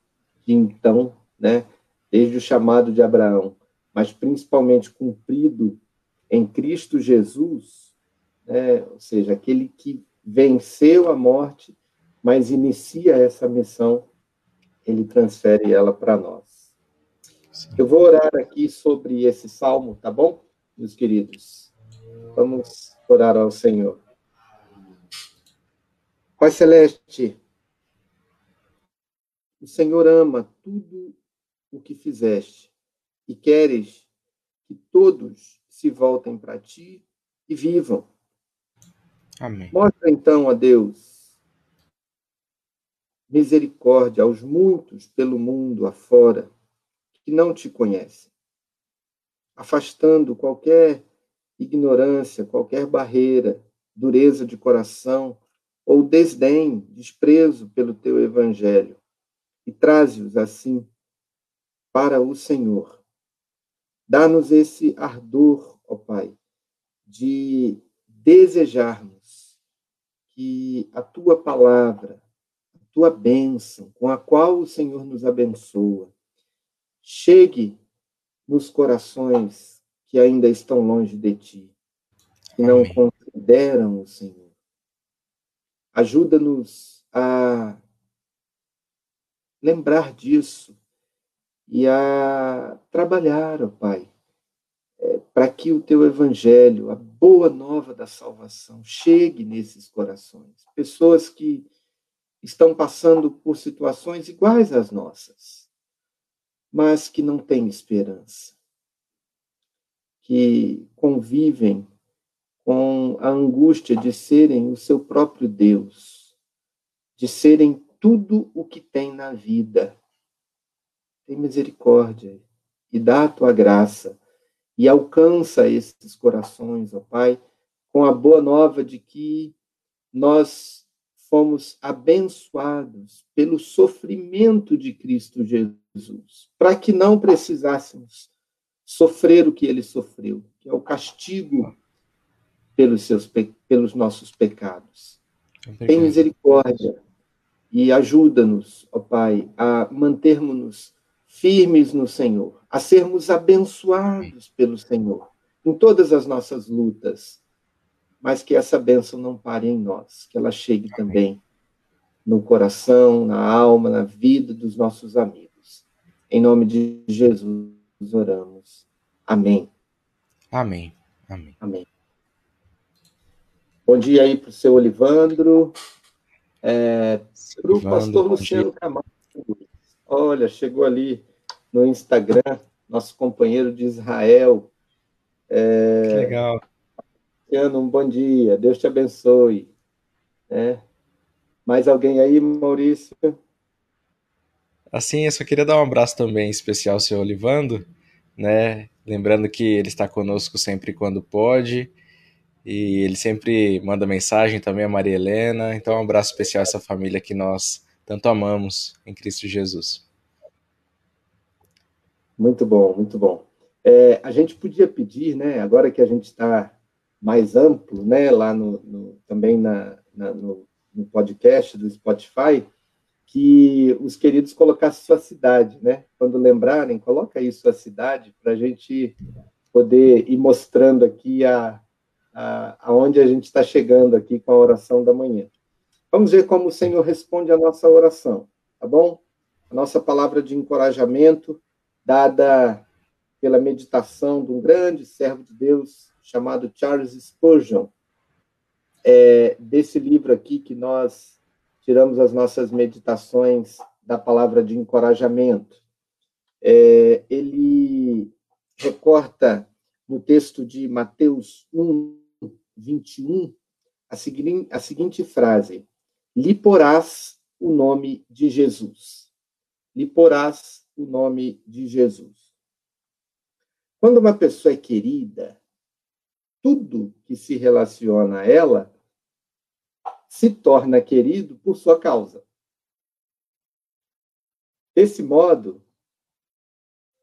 então, 0.48 1.12
né, 1.38 1.64
desde 2.10 2.36
o 2.36 2.40
chamado 2.40 2.92
de 2.92 3.02
Abraão, 3.02 3.56
mas 3.92 4.12
principalmente 4.12 4.90
cumprido 4.90 5.80
em 6.30 6.46
Cristo 6.46 6.98
Jesus, 6.98 7.94
né, 8.46 8.82
ou 8.82 8.98
seja, 8.98 9.32
aquele 9.32 9.68
que 9.68 10.04
venceu 10.24 11.10
a 11.10 11.16
morte, 11.16 11.76
mas 12.22 12.50
inicia 12.50 13.16
essa 13.16 13.48
missão, 13.48 14.08
ele 14.86 15.04
transfere 15.04 15.72
ela 15.72 15.92
para 15.92 16.16
nós. 16.16 16.74
Eu 17.76 17.86
vou 17.86 18.00
orar 18.02 18.30
aqui 18.36 18.68
sobre 18.68 19.24
esse 19.24 19.48
salmo, 19.48 19.96
tá 19.96 20.10
bom, 20.10 20.44
meus 20.76 20.94
queridos? 20.94 21.72
Vamos 22.34 22.96
orar 23.08 23.36
ao 23.36 23.50
Senhor. 23.50 24.00
Pai 26.38 26.50
Celeste, 26.50 27.36
o 29.60 29.66
Senhor 29.66 30.06
ama 30.06 30.48
tudo 30.62 31.14
o 31.70 31.80
que 31.80 31.94
fizeste 31.94 32.72
e 33.26 33.34
queres 33.34 34.06
que 34.66 34.74
todos 34.74 35.60
se 35.68 35.90
voltem 35.90 36.36
para 36.36 36.58
ti 36.58 37.04
e 37.48 37.54
vivam. 37.54 38.06
Amém. 39.38 39.70
Mostra 39.72 40.10
então 40.10 40.48
a 40.48 40.54
Deus 40.54 41.38
misericórdia 43.28 44.24
aos 44.24 44.42
muitos 44.42 45.06
pelo 45.06 45.38
mundo 45.38 45.86
afora 45.86 46.50
que 47.24 47.30
não 47.30 47.54
te 47.54 47.70
conhecem, 47.70 48.32
afastando 49.54 50.34
qualquer 50.34 51.04
ignorância, 51.56 52.44
qualquer 52.44 52.86
barreira, 52.86 53.64
dureza 53.94 54.44
de 54.44 54.56
coração 54.56 55.38
ou 55.86 56.02
desdém, 56.02 56.80
desprezo 56.90 57.68
pelo 57.70 57.94
teu 57.94 58.18
evangelho, 58.18 58.96
e 59.66 59.72
traze-os 59.72 60.36
assim 60.36 60.86
para 61.92 62.20
o 62.20 62.34
Senhor. 62.34 63.02
Dá-nos 64.08 64.50
esse 64.50 64.94
ardor, 64.96 65.78
ó 65.86 65.96
Pai, 65.96 66.36
de 67.06 67.80
desejarmos 68.06 69.58
que 70.32 70.90
a 70.92 71.02
tua 71.02 71.42
palavra, 71.42 72.22
a 72.74 72.78
tua 72.92 73.10
bênção, 73.10 73.90
com 73.92 74.08
a 74.08 74.18
qual 74.18 74.58
o 74.58 74.66
Senhor 74.66 75.04
nos 75.04 75.24
abençoa, 75.24 76.12
chegue 77.02 77.78
nos 78.46 78.68
corações 78.68 79.80
que 80.06 80.18
ainda 80.18 80.48
estão 80.48 80.80
longe 80.80 81.16
de 81.16 81.34
ti, 81.36 81.76
que 82.56 82.62
não 82.62 82.80
Amém. 82.80 82.94
consideram 82.94 84.00
o 84.00 84.06
Senhor. 84.06 84.50
Ajuda-nos 85.92 87.04
a 87.12 87.76
lembrar 89.62 90.12
disso 90.14 90.76
e 91.70 91.86
a 91.86 92.76
trabalhar, 92.90 93.62
ó 93.62 93.68
Pai, 93.68 94.10
é, 94.98 95.18
para 95.32 95.48
que 95.48 95.72
o 95.72 95.80
teu 95.80 96.04
evangelho, 96.04 96.90
a 96.90 96.96
boa 96.96 97.48
nova 97.48 97.94
da 97.94 98.08
salvação, 98.08 98.82
chegue 98.82 99.44
nesses 99.44 99.88
corações. 99.88 100.66
Pessoas 100.74 101.28
que 101.28 101.64
estão 102.42 102.74
passando 102.74 103.30
por 103.30 103.56
situações 103.56 104.28
iguais 104.28 104.72
às 104.72 104.90
nossas, 104.90 105.70
mas 106.72 107.08
que 107.08 107.22
não 107.22 107.38
têm 107.38 107.68
esperança, 107.68 108.52
que 110.22 110.88
convivem 110.96 111.86
com 112.64 113.16
a 113.20 113.28
angústia 113.28 113.94
de 113.94 114.12
serem 114.12 114.72
o 114.72 114.76
seu 114.76 114.98
próprio 114.98 115.48
Deus, 115.48 116.36
de 117.16 117.28
serem 117.28 117.74
tudo 118.00 118.50
o 118.54 118.64
que 118.64 118.80
tem 118.80 119.14
na 119.14 119.32
vida 119.32 119.99
tem 121.30 121.38
misericórdia 121.38 122.40
e 122.92 122.98
dá 122.98 123.22
a 123.22 123.28
tua 123.28 123.52
graça 123.52 124.18
e 124.76 124.88
alcança 124.88 125.68
esses 125.68 126.16
corações, 126.16 126.92
ó 126.92 126.98
Pai, 126.98 127.40
com 127.92 128.04
a 128.04 128.12
boa 128.12 128.42
nova 128.42 128.82
de 128.82 128.98
que 128.98 129.54
nós 130.12 130.84
fomos 131.28 131.78
abençoados 131.80 133.24
pelo 133.32 133.60
sofrimento 133.60 134.76
de 134.76 134.92
Cristo 134.92 135.44
Jesus, 135.44 136.50
para 136.58 136.74
que 136.74 136.92
não 136.92 137.20
precisássemos 137.20 138.28
sofrer 138.84 139.46
o 139.46 139.52
que 139.52 139.66
ele 139.66 139.84
sofreu, 139.84 140.42
que 140.58 140.68
é 140.68 140.74
o 140.74 140.80
castigo 140.80 141.76
pelos, 142.74 143.02
seus, 143.02 143.30
pelos 143.68 143.94
nossos 143.94 144.32
pecados. 144.32 145.20
Tem 145.78 146.00
misericórdia 146.00 147.00
e 147.70 147.92
ajuda-nos, 147.92 148.88
ó 148.90 148.98
Pai, 148.98 149.48
a 149.56 149.88
mantermos-nos 149.92 150.98
firmes 151.30 151.94
no 151.94 152.08
Senhor, 152.08 152.60
a 152.68 152.80
sermos 152.80 153.30
abençoados 153.30 154.48
pelo 154.48 154.76
Senhor 154.76 155.28
em 155.64 155.72
todas 155.72 156.12
as 156.12 156.26
nossas 156.26 156.66
lutas, 156.66 157.40
mas 158.20 158.42
que 158.42 158.56
essa 158.56 158.78
bênção 158.78 159.18
não 159.18 159.38
pare 159.38 159.68
em 159.68 159.78
nós, 159.78 160.26
que 160.28 160.36
ela 160.36 160.50
chegue 160.50 160.90
também 160.90 161.40
no 162.26 162.42
coração, 162.42 163.24
na 163.24 163.40
alma, 163.40 163.88
na 163.88 164.02
vida 164.02 164.52
dos 164.52 164.76
nossos 164.76 165.16
amigos. 165.16 165.86
Em 166.28 166.40
nome 166.40 166.66
de 166.66 167.04
Jesus 167.06 167.70
oramos. 168.12 168.86
Amém. 169.24 169.70
Amém. 170.50 170.92
Amém. 171.28 171.56
Amém. 171.60 171.86
Bom 173.86 173.98
dia 173.98 174.22
aí 174.22 174.36
para 174.36 174.50
o 174.50 174.52
seu 174.52 174.74
Olivandro, 174.74 175.72
é, 176.60 177.20
para 177.62 177.72
o 177.72 177.80
pastor 177.80 178.26
Luciano 178.26 178.72
Camargo. 178.72 179.09
Olha, 180.12 180.48
chegou 180.48 180.84
ali 180.84 181.24
no 181.72 181.86
Instagram, 181.86 182.58
nosso 182.88 183.16
companheiro 183.16 183.72
de 183.72 183.84
Israel. 183.84 184.68
É... 185.48 186.02
Que 186.02 186.14
legal. 186.14 186.60
Luciano, 187.46 187.80
um 187.80 187.88
bom 187.88 188.08
dia, 188.08 188.58
Deus 188.58 188.76
te 188.76 188.88
abençoe. 188.88 189.72
É. 190.50 190.78
Mais 191.64 191.86
alguém 191.86 192.18
aí, 192.18 192.40
Maurício? 192.40 193.16
Assim, 194.90 195.26
eu 195.26 195.30
só 195.30 195.44
queria 195.44 195.64
dar 195.64 195.76
um 195.76 195.84
abraço 195.84 196.16
também 196.16 196.50
especial 196.50 196.94
ao 196.94 197.00
seu 197.00 197.20
Olivando, 197.20 197.86
né? 198.36 198.88
Lembrando 199.06 199.48
que 199.48 199.62
ele 199.62 199.86
está 199.86 200.08
conosco 200.08 200.58
sempre 200.58 200.92
quando 200.92 201.22
pode. 201.22 201.88
E 202.66 203.04
ele 203.04 203.14
sempre 203.14 203.80
manda 203.84 204.08
mensagem 204.08 204.58
também 204.58 204.84
a 204.84 204.88
Maria 204.88 205.14
Helena. 205.14 205.72
Então, 205.76 205.94
um 205.94 206.02
abraço 206.02 206.32
especial 206.32 206.62
a 206.62 206.62
essa 206.62 206.80
família 206.80 207.20
que 207.20 207.32
nós 207.32 207.88
tanto 208.10 208.28
amamos 208.28 208.94
em 209.06 209.14
Cristo 209.14 209.46
Jesus. 209.46 210.04
Muito 212.36 212.66
bom, 212.66 212.92
muito 212.92 213.16
bom. 213.16 213.46
É, 213.84 214.18
a 214.24 214.32
gente 214.32 214.56
podia 214.56 214.88
pedir, 214.88 215.36
né, 215.36 215.60
agora 215.60 215.92
que 215.92 216.02
a 216.02 216.06
gente 216.06 216.24
está 216.24 216.76
mais 217.22 217.54
amplo, 217.54 218.04
né, 218.04 218.28
lá 218.32 218.52
no, 218.52 218.82
no 218.82 219.16
também 219.28 219.56
na, 219.56 219.96
na 220.12 220.34
no, 220.34 220.66
no, 220.92 221.06
podcast 221.06 221.78
do 221.78 221.88
Spotify, 221.88 222.66
que 223.26 223.96
os 224.00 224.16
queridos 224.16 224.52
colocassem 224.52 225.04
sua 225.04 225.18
cidade, 225.18 225.78
né? 225.80 226.04
Quando 226.18 226.36
lembrarem, 226.36 226.98
coloca 226.98 227.38
aí 227.38 227.52
sua 227.52 227.72
cidade 227.72 228.34
para 228.42 228.54
a 228.54 228.56
gente 228.56 229.16
poder 229.72 230.28
ir 230.28 230.36
mostrando 230.36 231.04
aqui 231.04 231.44
a, 231.44 231.80
a, 232.34 232.76
aonde 232.80 233.20
a 233.20 233.26
gente 233.28 233.44
está 233.44 233.62
chegando 233.62 234.16
aqui 234.16 234.40
com 234.40 234.50
a 234.50 234.58
oração 234.58 235.04
da 235.04 235.14
manhã. 235.14 235.46
Vamos 236.12 236.32
ver 236.32 236.46
como 236.46 236.68
o 236.68 236.72
Senhor 236.72 237.04
responde 237.04 237.52
a 237.52 237.56
nossa 237.56 237.88
oração, 237.88 238.48
tá 238.80 238.86
bom? 238.86 239.22
A 239.70 239.74
nossa 239.74 240.00
palavra 240.00 240.42
de 240.42 240.56
encorajamento, 240.56 241.62
dada 242.04 242.84
pela 243.40 243.60
meditação 243.60 244.44
de 244.44 244.50
um 244.50 244.60
grande 244.60 245.06
servo 245.06 245.44
de 245.44 245.54
Deus 245.54 246.12
chamado 246.20 246.70
Charles 246.74 247.12
Spurgeon, 247.12 247.86
é, 249.04 249.56
desse 249.58 249.98
livro 250.00 250.32
aqui 250.32 250.58
que 250.58 250.74
nós 250.74 251.40
tiramos 251.80 252.18
as 252.18 252.32
nossas 252.32 252.72
meditações 252.72 253.78
da 254.02 254.18
palavra 254.18 254.64
de 254.64 254.76
encorajamento. 254.76 255.80
É, 256.60 257.24
ele 257.30 258.34
recorta 258.76 259.68
no 260.08 260.20
texto 260.20 260.66
de 260.66 260.88
Mateus 260.88 261.68
1, 261.72 262.18
21, 262.76 263.54
a, 264.08 264.16
segui 264.16 264.66
a 264.70 264.80
seguinte 264.80 265.22
frase: 265.22 265.86
lhe 266.34 266.54
porás 266.54 267.40
o 267.58 267.72
nome 267.72 268.24
de 268.28 268.48
Jesus. 268.48 269.32
Lhe 269.94 270.06
porás 270.06 270.86
o 270.96 271.04
nome 271.04 271.62
de 271.66 271.86
Jesus. 271.86 272.54
Quando 274.00 274.18
uma 274.18 274.36
pessoa 274.36 274.72
é 274.72 274.76
querida, 274.76 275.60
tudo 276.62 277.14
que 277.24 277.36
se 277.36 277.56
relaciona 277.56 278.40
a 278.40 278.46
ela 278.46 278.94
se 280.28 280.50
torna 280.50 281.02
querido 281.02 281.58
por 281.58 281.76
sua 281.76 281.98
causa. 281.98 282.44
Desse 284.94 285.22
modo, 285.22 285.82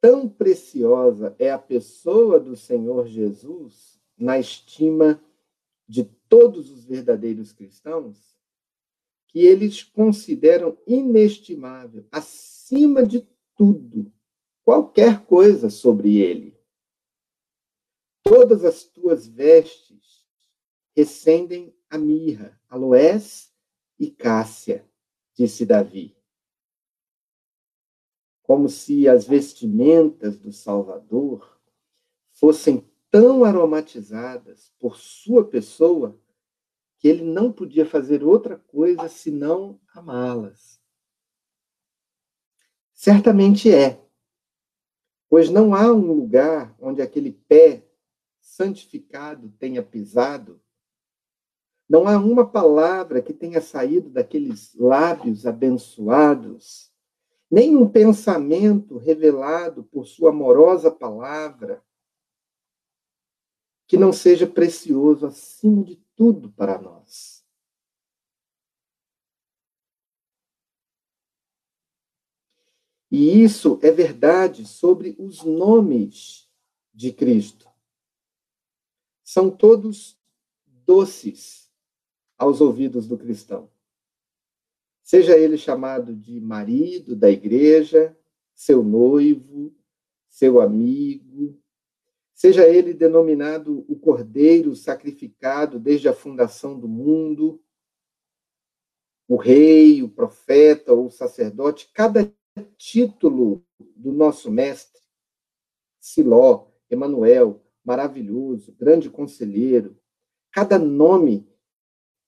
tão 0.01 0.27
preciosa 0.27 1.35
é 1.39 1.51
a 1.51 1.57
pessoa 1.57 2.39
do 2.39 2.55
Senhor 2.55 3.07
Jesus 3.07 3.99
na 4.17 4.37
estima 4.39 5.23
de 5.87 6.03
todos 6.03 6.69
os 6.69 6.85
verdadeiros 6.85 7.53
cristãos, 7.53 8.36
que 9.37 9.45
eles 9.45 9.83
consideram 9.83 10.75
inestimável, 10.87 12.07
acima 12.11 13.05
de 13.05 13.23
tudo, 13.55 14.11
qualquer 14.65 15.25
coisa 15.25 15.69
sobre 15.69 16.17
ele. 16.17 16.59
Todas 18.23 18.65
as 18.65 18.83
tuas 18.85 19.27
vestes 19.27 20.25
recendem 20.95 21.71
a 21.87 21.99
mirra, 21.99 22.59
aloés 22.67 23.53
e 23.99 24.09
cássia, 24.09 24.83
disse 25.35 25.67
Davi. 25.67 26.17
Como 28.41 28.67
se 28.67 29.07
as 29.07 29.27
vestimentas 29.27 30.39
do 30.39 30.51
Salvador 30.51 31.61
fossem 32.31 32.83
tão 33.11 33.43
aromatizadas 33.43 34.73
por 34.79 34.97
sua 34.97 35.47
pessoa 35.47 36.19
que 36.97 37.07
ele 37.07 37.23
não 37.23 37.51
podia 37.51 37.85
fazer 37.85 38.23
outra 38.23 38.57
coisa 38.57 39.07
senão 39.07 39.79
amá-las. 39.93 40.81
Certamente 42.93 43.71
é, 43.71 44.03
pois 45.29 45.49
não 45.49 45.75
há 45.75 45.91
um 45.93 46.11
lugar 46.11 46.75
onde 46.79 47.01
aquele 47.01 47.31
pé 47.31 47.87
santificado 48.39 49.53
tenha 49.59 49.83
pisado, 49.83 50.59
não 51.87 52.07
há 52.07 52.17
uma 52.17 52.45
palavra 52.45 53.21
que 53.21 53.33
tenha 53.33 53.61
saído 53.61 54.09
daqueles 54.09 54.75
lábios 54.75 55.45
abençoados, 55.45 56.91
nem 57.49 57.77
um 57.77 57.87
pensamento 57.87 58.97
revelado 58.97 59.83
por 59.83 60.05
sua 60.05 60.31
amorosa 60.31 60.91
palavra 60.91 61.81
que 63.87 63.97
não 63.97 64.11
seja 64.11 64.45
precioso 64.45 65.25
acima 65.25 65.83
de 65.83 65.95
tudo 66.15 66.51
para 66.51 66.79
nós. 66.79 67.45
E 73.09 73.41
isso 73.41 73.79
é 73.81 73.89
verdade 73.89 74.65
sobre 74.65 75.15
os 75.17 75.41
nomes 75.41 76.49
de 76.93 77.13
Cristo. 77.13 77.69
São 79.23 79.49
todos 79.49 80.19
doces 80.65 81.71
aos 82.37 82.59
ouvidos 82.59 83.07
do 83.07 83.17
cristão. 83.17 83.71
Seja 85.01 85.37
ele 85.37 85.57
chamado 85.57 86.13
de 86.13 86.41
marido 86.41 87.15
da 87.15 87.29
igreja, 87.29 88.17
seu 88.53 88.83
noivo, 88.83 89.73
seu 90.27 90.59
amigo, 90.59 91.57
seja 92.37 92.69
ele 92.69 92.93
denominado 92.93 93.83
o 93.89 93.95
Cordeiro 93.97 94.75
sacrificado 94.75 95.79
desde 95.79 96.07
a 96.07 96.13
fundação 96.13 96.79
do 96.79 96.87
mundo, 96.87 97.59
o 99.27 99.37
rei, 99.37 100.03
o 100.03 100.07
profeta 100.07 100.93
ou 100.93 101.07
o 101.07 101.11
sacerdote, 101.11 101.89
cada 101.91 102.31
título 102.77 103.65
do 103.95 104.11
nosso 104.11 104.51
mestre, 104.51 105.01
Siló, 105.99 106.67
Emanuel, 106.91 107.65
maravilhoso, 107.83 108.71
grande 108.73 109.09
conselheiro, 109.09 109.99
cada 110.51 110.77
nome 110.77 111.51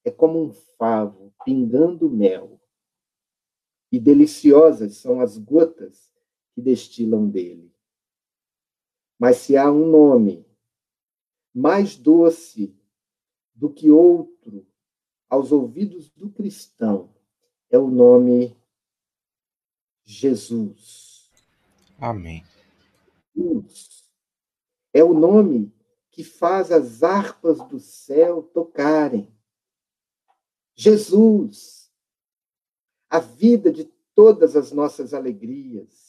é 0.03 0.09
como 0.09 0.43
um 0.43 0.51
favo 0.51 1.31
pingando 1.45 2.09
mel. 2.09 2.59
E 3.91 3.99
deliciosas 3.99 4.97
são 4.97 5.21
as 5.21 5.37
gotas 5.37 6.11
que 6.55 6.61
destilam 6.61 7.29
dele. 7.29 7.71
Mas 9.19 9.37
se 9.37 9.57
há 9.57 9.69
um 9.69 9.91
nome 9.91 10.45
mais 11.53 11.97
doce 11.97 12.73
do 13.53 13.69
que 13.69 13.91
outro 13.91 14.65
aos 15.29 15.51
ouvidos 15.51 16.09
do 16.11 16.29
cristão, 16.29 17.13
é 17.69 17.77
o 17.77 17.89
nome 17.89 18.57
Jesus. 20.05 21.29
Amém. 21.99 22.43
Jesus. 23.35 24.09
É 24.93 25.03
o 25.03 25.13
nome 25.13 25.71
que 26.09 26.23
faz 26.23 26.71
as 26.71 27.03
harpas 27.03 27.59
do 27.67 27.79
céu 27.79 28.41
tocarem. 28.41 29.31
Jesus, 30.75 31.91
a 33.09 33.19
vida 33.19 33.71
de 33.71 33.85
todas 34.15 34.55
as 34.55 34.71
nossas 34.71 35.13
alegrias, 35.13 36.08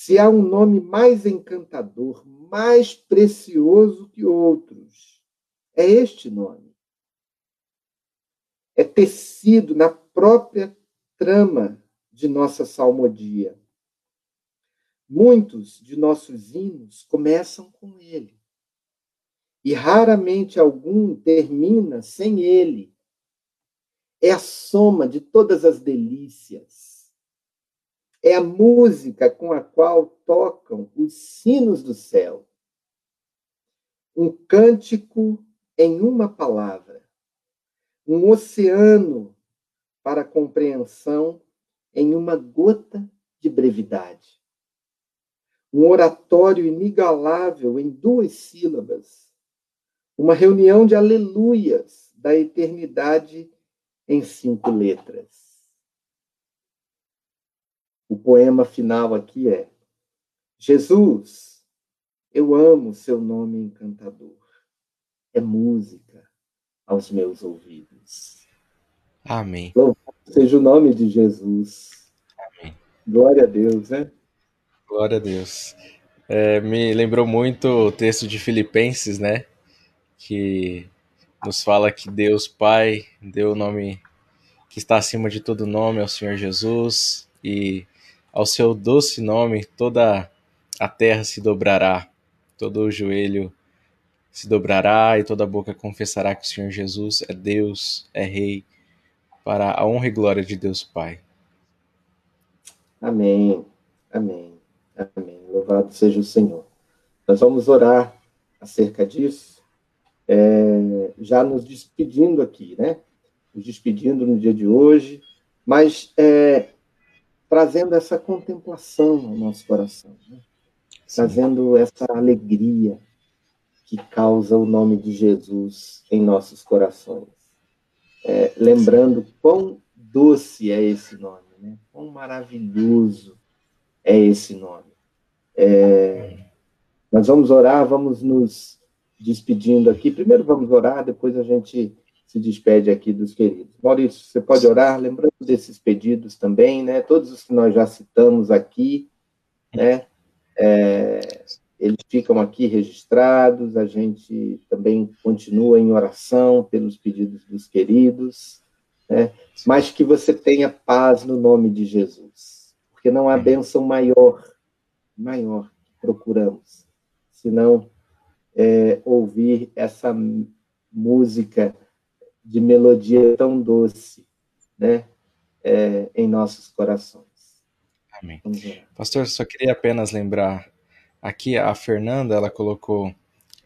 se 0.00 0.18
há 0.18 0.30
um 0.30 0.40
nome 0.40 0.80
mais 0.80 1.26
encantador, 1.26 2.26
mais 2.26 2.94
precioso 2.94 4.08
que 4.08 4.24
outros, 4.24 5.22
é 5.76 5.84
este 5.84 6.30
nome. 6.30 6.74
É 8.74 8.82
tecido 8.82 9.74
na 9.74 9.90
própria 9.90 10.74
trama 11.18 11.84
de 12.10 12.28
nossa 12.28 12.64
salmodia. 12.64 13.60
Muitos 15.06 15.78
de 15.78 15.98
nossos 15.98 16.54
hinos 16.54 17.02
começam 17.02 17.70
com 17.70 17.98
ele. 18.00 18.40
E 19.62 19.74
raramente 19.74 20.58
algum 20.58 21.14
termina 21.14 22.00
sem 22.00 22.40
ele. 22.40 22.96
É 24.18 24.30
a 24.30 24.38
soma 24.38 25.06
de 25.06 25.20
todas 25.20 25.62
as 25.62 25.78
delícias 25.78 26.89
é 28.22 28.34
a 28.34 28.42
música 28.42 29.30
com 29.30 29.52
a 29.52 29.60
qual 29.60 30.06
tocam 30.26 30.90
os 30.94 31.14
sinos 31.14 31.82
do 31.82 31.94
céu. 31.94 32.46
Um 34.14 34.30
cântico 34.30 35.44
em 35.78 36.00
uma 36.00 36.28
palavra, 36.28 37.02
um 38.06 38.28
oceano 38.28 39.34
para 40.02 40.24
compreensão 40.24 41.40
em 41.94 42.14
uma 42.14 42.36
gota 42.36 43.08
de 43.40 43.48
brevidade. 43.48 44.40
Um 45.72 45.88
oratório 45.88 46.66
inigualável 46.66 47.78
em 47.78 47.88
duas 47.88 48.32
sílabas. 48.32 49.32
Uma 50.18 50.34
reunião 50.34 50.84
de 50.84 50.94
aleluias 50.94 52.10
da 52.14 52.36
eternidade 52.36 53.50
em 54.06 54.22
cinco 54.22 54.70
letras. 54.70 55.49
O 58.10 58.16
poema 58.16 58.64
final 58.64 59.14
aqui 59.14 59.48
é: 59.48 59.68
Jesus, 60.58 61.64
eu 62.34 62.56
amo 62.56 62.92
seu 62.92 63.20
nome 63.20 63.56
encantador. 63.56 64.36
É 65.32 65.40
música 65.40 66.28
aos 66.84 67.08
meus 67.12 67.44
ouvidos. 67.44 68.48
Amém. 69.24 69.72
Louvado 69.76 70.00
seja 70.24 70.58
o 70.58 70.60
nome 70.60 70.92
de 70.92 71.08
Jesus. 71.08 72.12
Amém. 72.36 72.74
Glória 73.06 73.44
a 73.44 73.46
Deus, 73.46 73.90
né? 73.90 74.10
Glória 74.88 75.18
a 75.18 75.20
Deus. 75.20 75.76
É, 76.28 76.60
me 76.60 76.92
lembrou 76.92 77.24
muito 77.24 77.68
o 77.68 77.92
texto 77.92 78.26
de 78.26 78.40
Filipenses, 78.40 79.20
né? 79.20 79.46
Que 80.18 80.90
nos 81.46 81.62
fala 81.62 81.92
que 81.92 82.10
Deus 82.10 82.48
Pai 82.48 83.04
deu 83.22 83.52
o 83.52 83.56
nome 83.56 84.02
que 84.68 84.80
está 84.80 84.96
acima 84.96 85.30
de 85.30 85.38
todo 85.38 85.64
nome 85.64 86.00
ao 86.00 86.08
Senhor 86.08 86.34
Jesus 86.36 87.30
e 87.42 87.86
ao 88.32 88.46
seu 88.46 88.74
doce 88.74 89.20
nome 89.20 89.64
toda 89.64 90.30
a 90.78 90.88
terra 90.88 91.24
se 91.24 91.40
dobrará, 91.40 92.08
todo 92.56 92.80
o 92.80 92.90
joelho 92.90 93.52
se 94.30 94.48
dobrará 94.48 95.18
e 95.18 95.24
toda 95.24 95.44
a 95.44 95.46
boca 95.46 95.74
confessará 95.74 96.34
que 96.34 96.44
o 96.44 96.48
Senhor 96.48 96.70
Jesus 96.70 97.22
é 97.28 97.34
Deus, 97.34 98.08
é 98.14 98.24
Rei, 98.24 98.64
para 99.44 99.72
a 99.72 99.86
honra 99.86 100.06
e 100.06 100.10
glória 100.10 100.44
de 100.44 100.56
Deus 100.56 100.84
Pai. 100.84 101.20
Amém, 103.00 103.64
amém, 104.12 104.54
amém. 105.16 105.40
Louvado 105.48 105.92
seja 105.92 106.20
o 106.20 106.24
Senhor. 106.24 106.64
Nós 107.26 107.40
vamos 107.40 107.68
orar 107.68 108.16
acerca 108.60 109.06
disso, 109.06 109.62
é, 110.28 111.10
já 111.18 111.42
nos 111.42 111.64
despedindo 111.64 112.42
aqui, 112.42 112.76
né? 112.78 112.98
Nos 113.54 113.64
despedindo 113.64 114.26
no 114.26 114.38
dia 114.38 114.54
de 114.54 114.66
hoje, 114.66 115.22
mas 115.66 116.12
é, 116.16 116.68
trazendo 117.50 117.96
essa 117.96 118.16
contemplação 118.16 119.16
ao 119.16 119.36
nosso 119.36 119.66
coração, 119.66 120.16
né? 120.28 120.38
trazendo 121.12 121.76
essa 121.76 122.06
alegria 122.08 122.96
que 123.84 123.96
causa 123.96 124.56
o 124.56 124.64
nome 124.64 124.96
de 124.96 125.10
Jesus 125.10 126.04
em 126.08 126.22
nossos 126.22 126.62
corações. 126.62 127.26
É, 128.24 128.52
lembrando 128.56 129.26
quão 129.42 129.82
doce 129.96 130.70
é 130.70 130.80
esse 130.80 131.16
nome, 131.16 131.48
né? 131.58 131.76
quão 131.92 132.08
maravilhoso 132.12 133.36
é 134.04 134.16
esse 134.16 134.54
nome. 134.54 134.92
É, 135.56 136.38
nós 137.10 137.26
vamos 137.26 137.50
orar, 137.50 137.84
vamos 137.84 138.22
nos 138.22 138.78
despedindo 139.18 139.90
aqui. 139.90 140.12
Primeiro 140.12 140.44
vamos 140.44 140.70
orar, 140.70 141.04
depois 141.04 141.36
a 141.36 141.42
gente 141.42 141.98
se 142.30 142.38
despede 142.38 142.92
aqui 142.92 143.12
dos 143.12 143.34
queridos. 143.34 143.74
Maurício, 143.82 144.24
você 144.24 144.40
pode 144.40 144.64
orar, 144.64 145.00
lembrando 145.00 145.32
desses 145.40 145.80
pedidos 145.80 146.36
também, 146.36 146.80
né? 146.80 147.00
Todos 147.00 147.32
os 147.32 147.42
que 147.42 147.52
nós 147.52 147.74
já 147.74 147.84
citamos 147.88 148.52
aqui, 148.52 149.10
né? 149.74 150.06
É, 150.56 151.18
eles 151.76 151.98
ficam 152.08 152.38
aqui 152.38 152.66
registrados, 152.66 153.76
a 153.76 153.84
gente 153.84 154.60
também 154.70 155.10
continua 155.24 155.80
em 155.80 155.90
oração 155.90 156.62
pelos 156.62 156.96
pedidos 156.96 157.44
dos 157.46 157.66
queridos, 157.66 158.62
né? 159.08 159.32
mas 159.66 159.90
que 159.90 160.04
você 160.04 160.32
tenha 160.32 160.68
paz 160.68 161.24
no 161.24 161.36
nome 161.36 161.68
de 161.68 161.84
Jesus, 161.84 162.76
porque 162.92 163.10
não 163.10 163.28
há 163.28 163.36
bênção 163.36 163.82
maior, 163.82 164.44
maior 165.16 165.68
que 165.84 165.92
procuramos, 166.00 166.86
senão 167.32 167.90
é, 168.54 169.00
ouvir 169.04 169.72
essa 169.74 170.14
música 170.92 171.74
de 172.44 172.60
melodia 172.60 173.36
tão 173.36 173.60
doce, 173.60 174.26
né, 174.78 175.04
é, 175.62 176.08
em 176.14 176.26
nossos 176.26 176.68
corações. 176.68 177.24
Amém. 178.22 178.40
Pastor, 178.94 179.26
só 179.26 179.44
queria 179.44 179.72
apenas 179.72 180.12
lembrar 180.12 180.70
aqui 181.22 181.56
a 181.56 181.74
Fernanda, 181.74 182.34
ela 182.34 182.50
colocou 182.50 183.14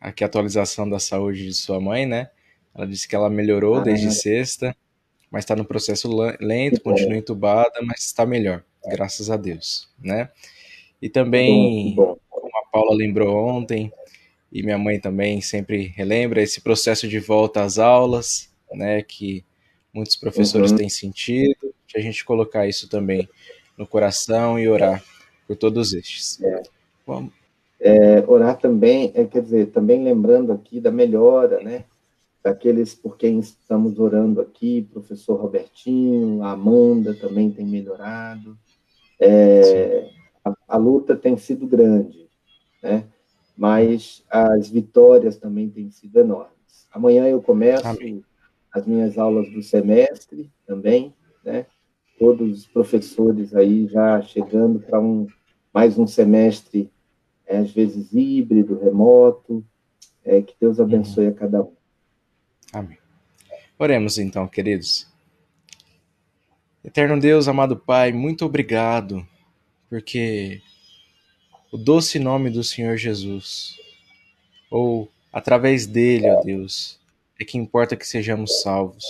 aqui 0.01 0.23
a 0.23 0.27
atualização 0.27 0.89
da 0.89 0.99
saúde 0.99 1.47
de 1.47 1.55
sua 1.55 1.81
mãe, 1.81 2.07
né? 2.07 2.31
Ela 2.75 2.87
disse 2.87 3.09
que 3.09 3.15
ela 3.15 3.31
melhorou 3.31 3.77
ah, 3.77 3.81
desde 3.81 4.11
sexta, 4.13 4.77
mas 5.31 5.45
está 5.45 5.57
no 5.57 5.65
processo 5.65 6.09
lento, 6.41 6.81
continua 6.81 7.17
entubada, 7.17 7.81
mas 7.83 8.01
está 8.01 8.27
melhor, 8.27 8.65
graças 8.87 9.31
a 9.31 9.37
Deus, 9.37 9.89
né? 9.99 10.31
E 11.01 11.09
também, 11.09 11.95
como 11.97 12.57
a 12.59 12.71
Paula 12.71 12.95
lembrou 12.97 13.37
ontem, 13.37 13.93
e 14.53 14.63
minha 14.63 14.79
mãe 14.79 15.01
também 15.01 15.41
sempre 15.41 15.87
relembra 15.89 16.43
esse 16.43 16.61
processo 16.61 17.09
de 17.09 17.19
volta 17.19 17.63
às 17.63 17.79
aulas, 17.79 18.54
né, 18.77 19.03
que 19.03 19.45
muitos 19.93 20.17
professores 20.17 20.71
uhum. 20.73 20.77
têm 20.77 20.89
sentido, 20.89 21.75
de 21.87 21.99
a 21.99 22.01
gente 22.01 22.25
colocar 22.25 22.67
isso 22.67 22.89
também 22.89 23.29
no 23.79 23.87
coração 23.87 24.59
e 24.59 24.69
orar 24.69 25.03
por 25.47 25.57
todos 25.57 25.93
estes. 25.93 26.43
É. 26.43 26.63
Vamos. 27.07 27.33
É, 27.81 28.25
orar 28.27 28.59
também, 28.59 29.13
é, 29.15 29.25
quer 29.25 29.43
dizer, 29.43 29.67
também 29.67 30.03
lembrando 30.03 30.53
aqui 30.53 30.81
da 30.81 30.91
melhora, 30.91 31.61
né, 31.61 31.85
daqueles 32.43 32.95
por 32.95 33.17
quem 33.17 33.39
estamos 33.39 33.99
orando 33.99 34.41
aqui, 34.41 34.89
professor 34.91 35.35
Robertinho, 35.35 36.43
a 36.43 36.53
Amanda 36.53 37.15
também 37.15 37.51
tem 37.51 37.67
melhorado, 37.67 38.57
é, 39.21 40.09
a, 40.43 40.55
a, 40.69 40.77
luta 40.79 41.15
tem 41.15 41.37
sido 41.37 41.67
grande, 41.67 42.27
né, 42.83 43.05
mas 43.57 44.25
as 44.31 44.71
vitórias 44.71 45.37
também 45.37 45.69
têm 45.69 45.91
sido 45.91 46.19
enormes. 46.19 46.89
Amanhã 46.91 47.27
eu 47.27 47.43
começo 47.43 47.87
Amém. 47.87 48.25
As 48.75 48.85
minhas 48.85 49.17
aulas 49.17 49.49
do 49.53 49.63
semestre 49.63 50.51
também, 50.67 51.15
né? 51.45 51.65
Todos 52.19 52.59
os 52.59 52.67
professores 52.67 53.55
aí 53.55 53.87
já 53.87 54.21
chegando 54.21 54.81
para 54.81 55.01
um 55.01 55.29
mais 55.73 55.97
um 55.97 56.07
semestre, 56.07 56.91
é, 57.47 57.59
às 57.59 57.71
vezes 57.71 58.13
híbrido, 58.13 58.79
remoto. 58.79 59.65
É, 60.25 60.41
que 60.43 60.55
Deus 60.61 60.81
abençoe 60.81 61.27
a 61.27 61.33
cada 61.33 61.63
um. 61.63 61.73
Amém. 62.73 62.99
Oremos 63.79 64.19
então, 64.19 64.49
queridos. 64.49 65.07
Eterno 66.83 67.21
Deus, 67.21 67.47
amado 67.47 67.77
Pai, 67.77 68.13
muito 68.13 68.45
obrigado, 68.45 69.27
porque 69.89 70.61
o 71.73 71.77
doce 71.77 72.19
nome 72.19 72.51
do 72.51 72.65
Senhor 72.65 72.97
Jesus, 72.97 73.75
ou 74.71 75.09
através 75.33 75.87
dele, 75.87 76.31
ó 76.31 76.43
Deus, 76.43 77.01
que 77.45 77.59
importa 77.59 77.97
que 77.97 78.07
sejamos 78.07 78.63
salvos. 78.63 79.05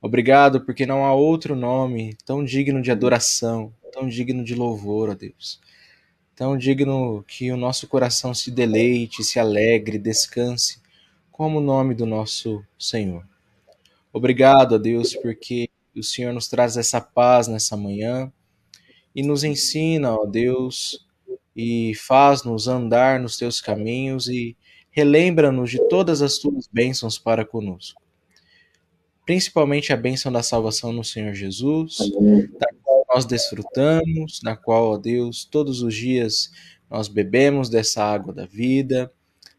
Obrigado, 0.00 0.64
porque 0.64 0.84
não 0.84 1.04
há 1.04 1.14
outro 1.14 1.54
nome 1.54 2.16
tão 2.24 2.44
digno 2.44 2.82
de 2.82 2.90
adoração, 2.90 3.72
tão 3.92 4.08
digno 4.08 4.42
de 4.42 4.54
louvor, 4.54 5.10
ó 5.10 5.14
Deus. 5.14 5.60
Tão 6.34 6.56
digno 6.56 7.22
que 7.28 7.52
o 7.52 7.56
nosso 7.56 7.86
coração 7.86 8.34
se 8.34 8.50
deleite, 8.50 9.22
se 9.22 9.38
alegre, 9.38 9.98
descanse, 9.98 10.80
como 11.30 11.58
o 11.58 11.62
nome 11.62 11.94
do 11.94 12.06
nosso 12.06 12.64
Senhor. 12.78 13.24
Obrigado, 14.12 14.74
ó 14.74 14.78
Deus, 14.78 15.14
porque 15.14 15.68
o 15.94 16.02
Senhor 16.02 16.32
nos 16.32 16.48
traz 16.48 16.76
essa 16.76 17.00
paz 17.00 17.46
nessa 17.46 17.76
manhã 17.76 18.32
e 19.14 19.22
nos 19.22 19.44
ensina, 19.44 20.14
ó 20.14 20.26
Deus, 20.26 21.06
e 21.54 21.94
faz-nos 21.94 22.66
andar 22.66 23.20
nos 23.20 23.36
teus 23.36 23.60
caminhos 23.60 24.26
e 24.28 24.56
relembra-nos 24.92 25.70
de 25.70 25.88
todas 25.88 26.22
as 26.22 26.38
tuas 26.38 26.68
bênçãos 26.70 27.18
para 27.18 27.44
conosco. 27.44 28.00
Principalmente 29.24 29.92
a 29.92 29.96
bênção 29.96 30.30
da 30.30 30.42
salvação 30.42 30.92
no 30.92 31.02
Senhor 31.02 31.32
Jesus, 31.32 31.98
da 32.58 32.68
qual 32.82 33.06
nós 33.08 33.24
desfrutamos, 33.24 34.40
na 34.42 34.54
qual, 34.54 34.90
ó 34.90 34.98
Deus, 34.98 35.44
todos 35.44 35.82
os 35.82 35.94
dias 35.94 36.50
nós 36.90 37.08
bebemos 37.08 37.70
dessa 37.70 38.04
água 38.04 38.34
da 38.34 38.44
vida, 38.44 39.10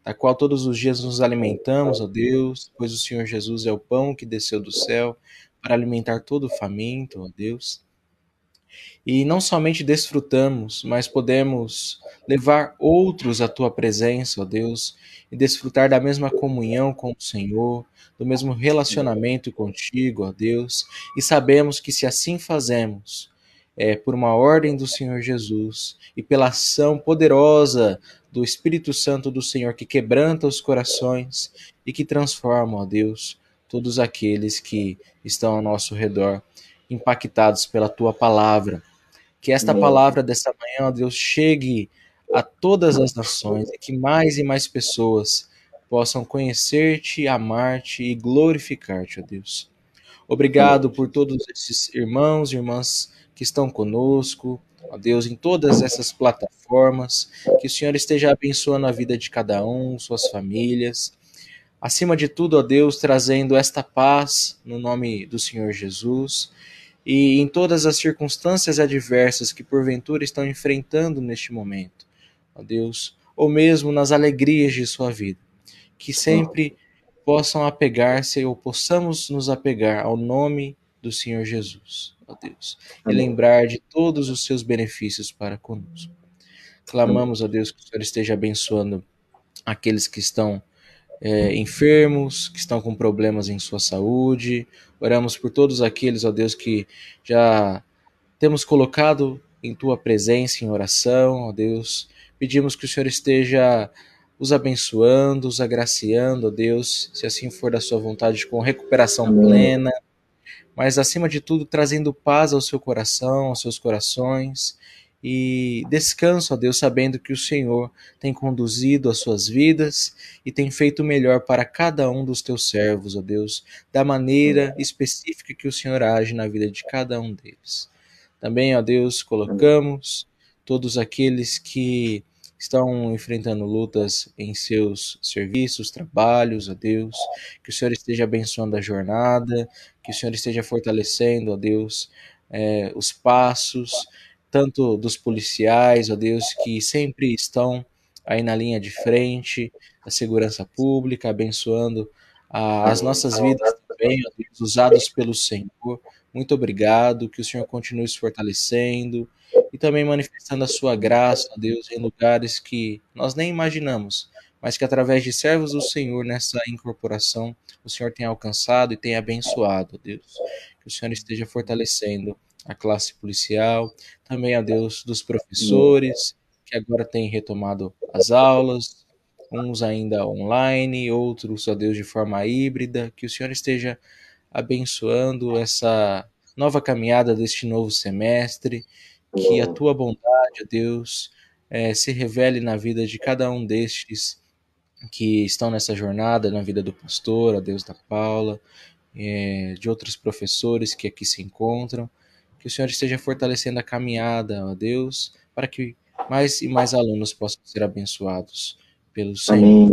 da 0.04 0.14
qual 0.14 0.36
todos 0.36 0.66
os 0.66 0.78
dias 0.78 1.02
nos 1.02 1.20
alimentamos, 1.20 2.00
ó 2.00 2.06
Deus, 2.06 2.70
pois 2.78 2.92
o 2.92 2.98
Senhor 2.98 3.26
Jesus 3.26 3.66
é 3.66 3.72
o 3.72 3.78
pão 3.78 4.14
que 4.14 4.24
desceu 4.24 4.60
do 4.60 4.70
céu 4.70 5.16
para 5.60 5.74
alimentar 5.74 6.20
todo 6.20 6.44
o 6.44 6.56
faminto, 6.56 7.20
ó 7.20 7.28
Deus. 7.34 7.82
E 9.06 9.24
não 9.24 9.40
somente 9.40 9.84
desfrutamos, 9.84 10.82
mas 10.84 11.06
podemos 11.06 12.00
levar 12.26 12.74
outros 12.78 13.40
à 13.40 13.48
tua 13.48 13.70
presença, 13.70 14.40
ó 14.40 14.44
Deus, 14.44 14.96
e 15.30 15.36
desfrutar 15.36 15.88
da 15.90 16.00
mesma 16.00 16.30
comunhão 16.30 16.92
com 16.94 17.10
o 17.10 17.22
Senhor, 17.22 17.84
do 18.18 18.24
mesmo 18.24 18.52
relacionamento 18.52 19.52
contigo, 19.52 20.24
ó 20.24 20.32
Deus, 20.32 20.86
e 21.16 21.22
sabemos 21.22 21.80
que 21.80 21.92
se 21.92 22.06
assim 22.06 22.38
fazemos, 22.38 23.30
é 23.76 23.96
por 23.96 24.14
uma 24.14 24.34
ordem 24.34 24.76
do 24.76 24.86
Senhor 24.86 25.20
Jesus 25.20 25.96
e 26.16 26.22
pela 26.22 26.48
ação 26.48 26.96
poderosa 26.96 28.00
do 28.30 28.44
Espírito 28.44 28.92
Santo 28.92 29.30
do 29.30 29.42
Senhor 29.42 29.74
que 29.74 29.84
quebranta 29.84 30.46
os 30.46 30.60
corações 30.60 31.52
e 31.84 31.92
que 31.92 32.04
transforma, 32.04 32.78
ó 32.78 32.84
Deus, 32.84 33.38
todos 33.68 33.98
aqueles 33.98 34.60
que 34.60 34.96
estão 35.24 35.56
ao 35.56 35.62
nosso 35.62 35.94
redor 35.94 36.42
impactados 36.94 37.66
pela 37.66 37.88
tua 37.88 38.12
palavra. 38.12 38.82
Que 39.40 39.52
esta 39.52 39.74
palavra 39.74 40.22
dessa 40.22 40.54
manhã, 40.58 40.88
ó 40.88 40.90
Deus, 40.90 41.14
chegue 41.14 41.90
a 42.32 42.42
todas 42.42 42.98
as 42.98 43.14
nações 43.14 43.68
e 43.70 43.78
que 43.78 43.92
mais 43.92 44.38
e 44.38 44.42
mais 44.42 44.66
pessoas 44.66 45.50
possam 45.88 46.24
conhecer-te, 46.24 47.28
amar-te 47.28 48.02
e 48.02 48.14
glorificar-te, 48.14 49.20
ó 49.20 49.22
Deus. 49.22 49.70
Obrigado 50.26 50.88
por 50.90 51.08
todos 51.08 51.46
esses 51.48 51.94
irmãos 51.94 52.52
e 52.52 52.56
irmãs 52.56 53.12
que 53.34 53.42
estão 53.42 53.68
conosco, 53.68 54.60
ó 54.90 54.96
Deus, 54.96 55.26
em 55.26 55.36
todas 55.36 55.82
essas 55.82 56.12
plataformas. 56.12 57.30
Que 57.60 57.66
o 57.66 57.70
Senhor 57.70 57.94
esteja 57.94 58.32
abençoando 58.32 58.86
a 58.86 58.92
vida 58.92 59.18
de 59.18 59.28
cada 59.28 59.64
um, 59.64 59.98
suas 59.98 60.28
famílias. 60.28 61.12
Acima 61.80 62.16
de 62.16 62.28
tudo, 62.28 62.58
ó 62.58 62.62
Deus, 62.62 62.96
trazendo 62.96 63.54
esta 63.54 63.82
paz 63.82 64.58
no 64.64 64.78
nome 64.78 65.26
do 65.26 65.38
Senhor 65.38 65.70
Jesus 65.72 66.50
e 67.04 67.38
em 67.38 67.46
todas 67.46 67.86
as 67.86 67.96
circunstâncias 67.96 68.78
adversas 68.78 69.52
que 69.52 69.62
porventura 69.62 70.24
estão 70.24 70.46
enfrentando 70.46 71.20
neste 71.20 71.52
momento, 71.52 72.06
ó 72.54 72.62
Deus, 72.62 73.16
ou 73.36 73.48
mesmo 73.48 73.92
nas 73.92 74.12
alegrias 74.12 74.72
de 74.72 74.86
sua 74.86 75.10
vida, 75.10 75.40
que 75.98 76.12
sempre 76.14 76.76
possam 77.24 77.64
apegar-se 77.64 78.44
ou 78.44 78.54
possamos 78.54 79.30
nos 79.30 79.48
apegar 79.48 80.04
ao 80.04 80.16
nome 80.16 80.76
do 81.02 81.12
Senhor 81.12 81.44
Jesus, 81.44 82.14
ó 82.26 82.34
Deus, 82.40 82.78
e 83.06 83.12
lembrar 83.12 83.66
de 83.66 83.78
todos 83.78 84.28
os 84.28 84.44
seus 84.44 84.62
benefícios 84.62 85.30
para 85.30 85.58
conosco. 85.58 86.12
Clamamos, 86.86 87.40
ó 87.40 87.48
Deus, 87.48 87.70
que 87.70 87.80
o 87.80 87.86
Senhor 87.86 88.02
esteja 88.02 88.34
abençoando 88.34 89.04
aqueles 89.64 90.06
que 90.06 90.20
estão 90.20 90.62
é, 91.24 91.56
enfermos, 91.56 92.50
que 92.50 92.58
estão 92.58 92.82
com 92.82 92.94
problemas 92.94 93.48
em 93.48 93.58
sua 93.58 93.80
saúde. 93.80 94.68
Oramos 95.00 95.38
por 95.38 95.50
todos 95.50 95.80
aqueles, 95.80 96.22
ó 96.22 96.30
Deus, 96.30 96.54
que 96.54 96.86
já 97.24 97.82
temos 98.38 98.62
colocado 98.62 99.40
em 99.62 99.74
tua 99.74 99.96
presença 99.96 100.62
em 100.62 100.70
oração, 100.70 101.44
ó 101.44 101.52
Deus. 101.52 102.10
Pedimos 102.38 102.76
que 102.76 102.84
o 102.84 102.88
Senhor 102.88 103.06
esteja 103.06 103.90
os 104.38 104.52
abençoando, 104.52 105.48
os 105.48 105.62
agraciando, 105.62 106.48
ó 106.48 106.50
Deus, 106.50 107.10
se 107.14 107.24
assim 107.24 107.50
for 107.50 107.72
da 107.72 107.80
sua 107.80 107.98
vontade, 107.98 108.46
com 108.46 108.60
recuperação 108.60 109.24
Amém. 109.26 109.46
plena, 109.46 109.90
mas 110.76 110.98
acima 110.98 111.26
de 111.26 111.40
tudo 111.40 111.64
trazendo 111.64 112.12
paz 112.12 112.52
ao 112.52 112.60
seu 112.60 112.78
coração, 112.78 113.46
aos 113.46 113.62
seus 113.62 113.78
corações 113.78 114.76
e 115.26 115.84
descanso, 115.88 116.52
ó 116.52 116.56
Deus, 116.56 116.76
sabendo 116.76 117.18
que 117.18 117.32
o 117.32 117.36
Senhor 117.36 117.90
tem 118.20 118.34
conduzido 118.34 119.08
as 119.08 119.16
suas 119.16 119.48
vidas 119.48 120.14
e 120.44 120.52
tem 120.52 120.70
feito 120.70 121.00
o 121.00 121.04
melhor 121.04 121.40
para 121.40 121.64
cada 121.64 122.10
um 122.10 122.26
dos 122.26 122.42
teus 122.42 122.68
servos, 122.68 123.16
ó 123.16 123.22
Deus, 123.22 123.64
da 123.90 124.04
maneira 124.04 124.74
específica 124.76 125.54
que 125.54 125.66
o 125.66 125.72
Senhor 125.72 126.02
age 126.02 126.34
na 126.34 126.46
vida 126.46 126.70
de 126.70 126.84
cada 126.84 127.18
um 127.18 127.32
deles. 127.32 127.88
Também, 128.38 128.76
ó 128.76 128.82
Deus, 128.82 129.22
colocamos 129.22 130.28
todos 130.62 130.98
aqueles 130.98 131.56
que 131.56 132.22
estão 132.58 133.14
enfrentando 133.14 133.64
lutas 133.64 134.28
em 134.36 134.52
seus 134.52 135.18
serviços, 135.22 135.90
trabalhos, 135.90 136.68
ó 136.68 136.74
Deus, 136.74 137.16
que 137.62 137.70
o 137.70 137.72
Senhor 137.72 137.92
esteja 137.92 138.24
abençoando 138.24 138.76
a 138.76 138.80
jornada, 138.82 139.66
que 140.02 140.10
o 140.10 140.14
Senhor 140.14 140.34
esteja 140.34 140.62
fortalecendo, 140.62 141.50
ó 141.50 141.56
Deus, 141.56 142.10
é, 142.50 142.92
os 142.94 143.10
passos, 143.10 144.06
tanto 144.54 144.96
dos 144.96 145.16
policiais, 145.16 146.10
ó 146.10 146.14
Deus, 146.14 146.54
que 146.62 146.80
sempre 146.80 147.34
estão 147.34 147.84
aí 148.24 148.40
na 148.40 148.54
linha 148.54 148.78
de 148.78 148.88
frente, 148.88 149.72
da 150.04 150.12
segurança 150.12 150.64
pública, 150.64 151.28
abençoando 151.28 152.08
ah, 152.48 152.88
as 152.88 153.00
nossas 153.00 153.36
vidas 153.36 153.74
também, 153.88 154.20
ó 154.24 154.30
Deus, 154.38 154.60
usados 154.60 155.08
pelo 155.08 155.34
Senhor. 155.34 156.00
Muito 156.32 156.54
obrigado, 156.54 157.28
que 157.28 157.40
o 157.40 157.44
Senhor 157.44 157.66
continue 157.66 158.06
se 158.06 158.16
fortalecendo 158.16 159.28
e 159.72 159.76
também 159.76 160.04
manifestando 160.04 160.62
a 160.62 160.68
sua 160.68 160.94
graça, 160.94 161.48
ó 161.50 161.58
Deus, 161.58 161.90
em 161.90 161.98
lugares 161.98 162.60
que 162.60 163.02
nós 163.12 163.34
nem 163.34 163.50
imaginamos, 163.50 164.30
mas 164.62 164.76
que 164.76 164.84
através 164.84 165.24
de 165.24 165.32
servos 165.32 165.72
do 165.72 165.80
Senhor 165.80 166.24
nessa 166.24 166.60
incorporação, 166.68 167.56
o 167.84 167.90
Senhor 167.90 168.12
tem 168.12 168.24
alcançado 168.24 168.94
e 168.94 168.96
tem 168.96 169.16
abençoado, 169.16 169.96
ó 169.96 169.98
Deus. 170.00 170.38
Que 170.80 170.86
o 170.86 170.90
Senhor 170.92 171.10
esteja 171.10 171.44
fortalecendo 171.44 172.38
a 172.64 172.74
classe 172.74 173.14
policial, 173.14 173.94
também 174.24 174.54
a 174.54 174.62
Deus 174.62 175.04
dos 175.04 175.22
professores, 175.22 176.34
que 176.64 176.76
agora 176.76 177.04
têm 177.04 177.28
retomado 177.28 177.92
as 178.12 178.30
aulas, 178.30 179.04
uns 179.52 179.82
ainda 179.82 180.26
online, 180.26 181.10
outros, 181.10 181.68
a 181.68 181.74
Deus, 181.74 181.96
de 181.96 182.04
forma 182.04 182.44
híbrida, 182.46 183.12
que 183.16 183.26
o 183.26 183.30
Senhor 183.30 183.50
esteja 183.52 183.98
abençoando 184.50 185.56
essa 185.56 186.26
nova 186.56 186.80
caminhada 186.80 187.34
deste 187.34 187.66
novo 187.66 187.90
semestre, 187.90 188.84
que 189.36 189.60
a 189.60 189.66
tua 189.66 189.92
bondade, 189.92 190.62
ó 190.62 190.66
Deus, 190.68 191.30
é, 191.68 191.92
se 191.92 192.12
revele 192.12 192.60
na 192.60 192.76
vida 192.76 193.06
de 193.06 193.18
cada 193.18 193.50
um 193.50 193.64
destes 193.64 194.40
que 195.10 195.44
estão 195.44 195.70
nessa 195.70 195.94
jornada, 195.94 196.50
na 196.50 196.62
vida 196.62 196.82
do 196.82 196.92
pastor, 196.92 197.56
a 197.56 197.60
Deus 197.60 197.82
da 197.82 197.94
Paula, 197.94 198.60
é, 199.14 199.74
de 199.78 199.88
outros 199.88 200.16
professores 200.16 200.94
que 200.94 201.08
aqui 201.08 201.24
se 201.24 201.42
encontram, 201.42 202.08
que 202.64 202.68
o 202.68 202.70
Senhor 202.70 202.88
esteja 202.88 203.18
fortalecendo 203.18 203.78
a 203.78 203.82
caminhada, 203.82 204.64
ó 204.64 204.74
Deus, 204.74 205.34
para 205.54 205.68
que 205.68 205.94
mais 206.30 206.62
e 206.62 206.68
mais 206.68 206.94
alunos 206.94 207.34
possam 207.34 207.60
ser 207.62 207.82
abençoados 207.82 208.78
pelo 209.12 209.36
Senhor. 209.36 209.58
Amém. 209.58 209.90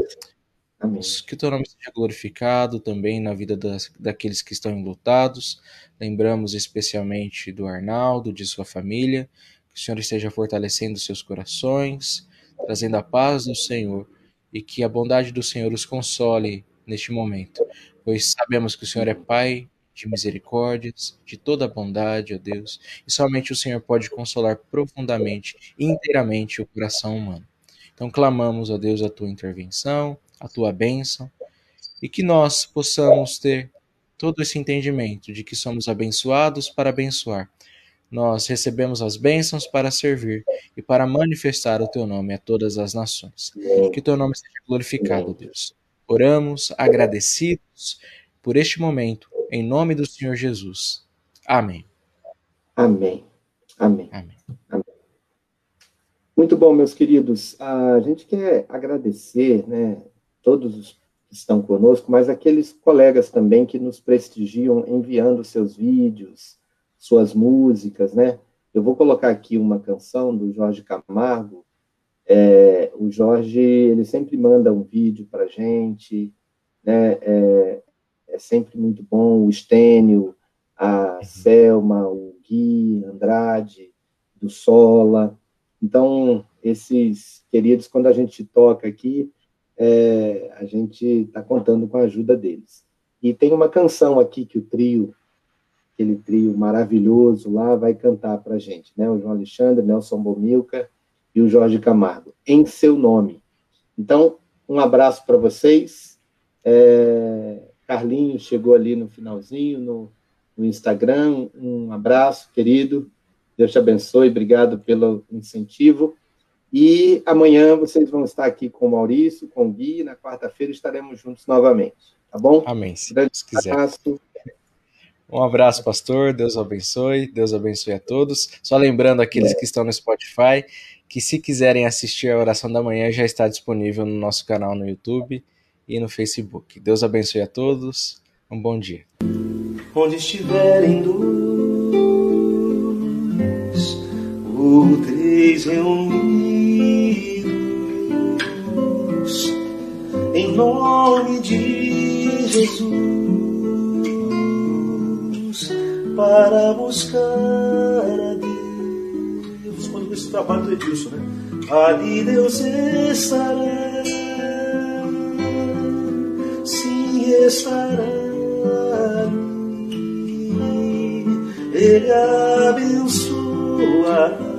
Amém. 0.79 1.01
Que 1.27 1.33
o 1.33 1.37
teu 1.37 1.51
nome 1.51 1.67
seja 1.67 1.91
glorificado 1.93 2.79
também 2.79 3.19
na 3.19 3.33
vida 3.33 3.57
das, 3.57 3.91
daqueles 3.99 4.41
que 4.41 4.53
estão 4.53 4.71
enlutados. 4.71 5.61
Lembramos 5.99 6.53
especialmente 6.53 7.51
do 7.51 7.67
Arnaldo, 7.67 8.31
de 8.31 8.45
sua 8.45 8.63
família. 8.63 9.29
Que 9.73 9.77
o 9.77 9.83
Senhor 9.83 9.99
esteja 9.99 10.31
fortalecendo 10.31 10.97
seus 10.97 11.21
corações, 11.21 12.25
trazendo 12.65 12.95
a 12.95 13.03
paz 13.03 13.43
do 13.43 13.55
Senhor 13.55 14.09
e 14.53 14.61
que 14.61 14.81
a 14.81 14.87
bondade 14.87 15.33
do 15.33 15.43
Senhor 15.43 15.73
os 15.73 15.85
console 15.85 16.63
neste 16.87 17.11
momento, 17.11 17.65
pois 18.05 18.31
sabemos 18.31 18.77
que 18.77 18.85
o 18.85 18.87
Senhor 18.87 19.09
é 19.09 19.13
Pai 19.13 19.69
de 19.93 20.07
misericórdias, 20.07 21.19
de 21.25 21.37
toda 21.37 21.67
bondade, 21.67 22.33
ó 22.33 22.37
Deus, 22.37 22.79
e 23.05 23.11
somente 23.11 23.51
o 23.51 23.55
Senhor 23.55 23.81
pode 23.81 24.09
consolar 24.09 24.57
profundamente 24.69 25.73
e 25.77 25.85
inteiramente 25.85 26.61
o 26.61 26.65
coração 26.65 27.17
humano. 27.17 27.45
Então 27.93 28.09
clamamos, 28.09 28.69
ó 28.69 28.77
Deus, 28.77 29.01
a 29.01 29.09
tua 29.09 29.29
intervenção, 29.29 30.17
a 30.39 30.47
tua 30.47 30.71
bênção, 30.71 31.29
e 32.01 32.09
que 32.09 32.23
nós 32.23 32.65
possamos 32.65 33.37
ter 33.37 33.69
todo 34.17 34.41
esse 34.41 34.57
entendimento 34.57 35.31
de 35.31 35.43
que 35.43 35.55
somos 35.55 35.87
abençoados 35.87 36.69
para 36.69 36.89
abençoar. 36.89 37.49
Nós 38.09 38.47
recebemos 38.47 39.01
as 39.01 39.15
bênçãos 39.15 39.65
para 39.65 39.89
servir 39.89 40.43
e 40.75 40.81
para 40.81 41.07
manifestar 41.07 41.81
o 41.81 41.87
teu 41.87 42.05
nome 42.05 42.33
a 42.33 42.37
todas 42.37 42.77
as 42.77 42.93
nações. 42.93 43.51
Que 43.93 43.99
o 43.99 44.03
teu 44.03 44.17
nome 44.17 44.35
seja 44.35 44.51
glorificado, 44.67 45.33
Deus. 45.33 45.73
Oramos 46.07 46.73
agradecidos 46.77 47.99
por 48.41 48.57
este 48.57 48.81
momento 48.81 49.29
em 49.51 49.61
nome 49.61 49.93
do 49.93 50.05
Senhor 50.05 50.35
Jesus. 50.35 51.05
Amém. 51.45 51.85
Amém. 52.73 53.25
Amém. 53.77 54.09
Amém. 54.11 54.37
Amém. 54.69 54.85
Muito 56.35 56.55
bom, 56.55 56.73
meus 56.73 56.93
queridos. 56.93 57.59
A 57.59 57.99
gente 57.99 58.25
quer 58.25 58.65
agradecer, 58.69 59.67
né, 59.67 60.01
todos 60.41 60.77
os 60.77 60.91
que 60.93 61.35
estão 61.35 61.61
conosco, 61.61 62.09
mas 62.09 62.29
aqueles 62.29 62.71
colegas 62.71 63.29
também 63.29 63.65
que 63.65 63.77
nos 63.77 63.99
prestigiam 63.99 64.85
enviando 64.87 65.43
seus 65.43 65.75
vídeos, 65.75 66.57
suas 66.97 67.33
músicas, 67.33 68.13
né? 68.13 68.39
Eu 68.73 68.81
vou 68.81 68.95
colocar 68.95 69.29
aqui 69.29 69.57
uma 69.57 69.79
canção 69.79 70.35
do 70.35 70.51
Jorge 70.53 70.81
Camargo. 70.83 71.65
É, 72.25 72.91
o 72.95 73.11
Jorge, 73.11 73.59
ele 73.59 74.05
sempre 74.05 74.37
manda 74.37 74.71
um 74.71 74.83
vídeo 74.83 75.27
para 75.29 75.47
gente, 75.47 76.33
né? 76.83 77.17
É, 77.21 77.83
é 78.31 78.39
sempre 78.39 78.77
muito 78.77 79.03
bom, 79.03 79.45
o 79.45 79.49
Estênio, 79.49 80.35
a 80.77 81.17
uhum. 81.17 81.23
Selma, 81.23 82.07
o 82.07 82.35
Gui, 82.47 83.03
Andrade, 83.05 83.91
do 84.41 84.49
Sola. 84.49 85.37
Então, 85.81 86.45
esses 86.63 87.43
queridos, 87.51 87.87
quando 87.87 88.07
a 88.07 88.13
gente 88.13 88.43
toca 88.43 88.87
aqui, 88.87 89.31
é, 89.77 90.51
a 90.57 90.65
gente 90.65 91.05
está 91.05 91.41
contando 91.41 91.87
com 91.87 91.97
a 91.97 92.01
ajuda 92.01 92.35
deles. 92.35 92.83
E 93.21 93.33
tem 93.33 93.53
uma 93.53 93.69
canção 93.69 94.19
aqui 94.19 94.45
que 94.45 94.57
o 94.57 94.61
trio, 94.61 95.13
aquele 95.93 96.15
trio 96.15 96.57
maravilhoso 96.57 97.51
lá, 97.51 97.75
vai 97.75 97.93
cantar 97.93 98.37
para 98.39 98.55
a 98.55 98.59
gente, 98.59 98.91
né? 98.97 99.09
O 99.09 99.19
João 99.19 99.33
Alexandre, 99.33 99.85
Nelson 99.85 100.21
Bomilca 100.21 100.89
e 101.33 101.41
o 101.41 101.47
Jorge 101.47 101.79
Camargo, 101.79 102.33
em 102.45 102.65
seu 102.65 102.97
nome. 102.97 103.41
Então, 103.97 104.37
um 104.67 104.79
abraço 104.79 105.25
para 105.25 105.37
vocês. 105.37 106.19
É, 106.63 107.70
Carlinhos 107.91 108.43
chegou 108.43 108.73
ali 108.73 108.95
no 108.95 109.09
finalzinho, 109.09 109.77
no, 109.77 110.11
no 110.55 110.65
Instagram. 110.65 111.49
Um 111.53 111.91
abraço, 111.91 112.49
querido. 112.53 113.11
Deus 113.57 113.73
te 113.73 113.77
abençoe. 113.77 114.29
Obrigado 114.29 114.79
pelo 114.79 115.25
incentivo. 115.29 116.15
E 116.71 117.21
amanhã 117.25 117.75
vocês 117.75 118.09
vão 118.09 118.23
estar 118.23 118.45
aqui 118.45 118.69
com 118.69 118.87
o 118.87 118.91
Maurício, 118.91 119.49
com 119.49 119.67
o 119.67 119.71
Gui. 119.73 120.05
Na 120.05 120.15
quarta-feira 120.15 120.71
estaremos 120.71 121.19
juntos 121.19 121.45
novamente. 121.45 122.15
Tá 122.31 122.39
bom? 122.39 122.63
Amém. 122.65 122.95
Se 122.95 123.13
Deus 123.13 123.43
quiser. 123.43 123.73
Abraço. 123.73 124.21
Um 125.29 125.43
abraço, 125.43 125.83
pastor. 125.83 126.31
Deus 126.31 126.55
abençoe. 126.55 127.27
Deus 127.27 127.53
abençoe 127.53 127.91
a 127.91 127.99
todos. 127.99 128.51
Só 128.63 128.77
lembrando 128.77 129.21
aqueles 129.21 129.51
é. 129.51 129.55
que 129.55 129.65
estão 129.65 129.83
no 129.83 129.91
Spotify 129.91 130.63
que 131.09 131.19
se 131.19 131.39
quiserem 131.39 131.85
assistir 131.85 132.29
a 132.29 132.37
oração 132.37 132.71
da 132.71 132.81
manhã 132.81 133.11
já 133.11 133.25
está 133.25 133.49
disponível 133.49 134.05
no 134.05 134.15
nosso 134.15 134.45
canal 134.45 134.75
no 134.75 134.87
YouTube 134.87 135.43
e 135.91 135.99
no 135.99 136.07
Facebook. 136.07 136.79
Deus 136.79 137.03
abençoe 137.03 137.41
a 137.41 137.47
todos. 137.47 138.21
Um 138.49 138.61
bom 138.61 138.79
dia. 138.79 139.03
Onde 139.93 140.15
estiverem 140.15 141.03
dois 141.03 141.17
ou 144.55 144.97
três 145.05 145.65
reunidos, 145.65 146.31
em 150.33 150.53
nome 150.53 151.41
de 151.41 152.47
Jesus, 152.47 152.89
para 156.15 156.73
buscar 156.73 157.17
a 157.19 158.35
Deus. 158.35 159.87
Quando 159.89 160.13
esse 160.13 160.31
trabalho 160.31 160.63
do 160.63 160.71
Edilson, 160.71 161.09
né? 161.09 161.19
Ali 161.69 162.23
Deus 162.23 162.59
estará 162.59 163.90
estará 167.45 168.21
Ele 171.73 172.11
abençoará 172.69 174.50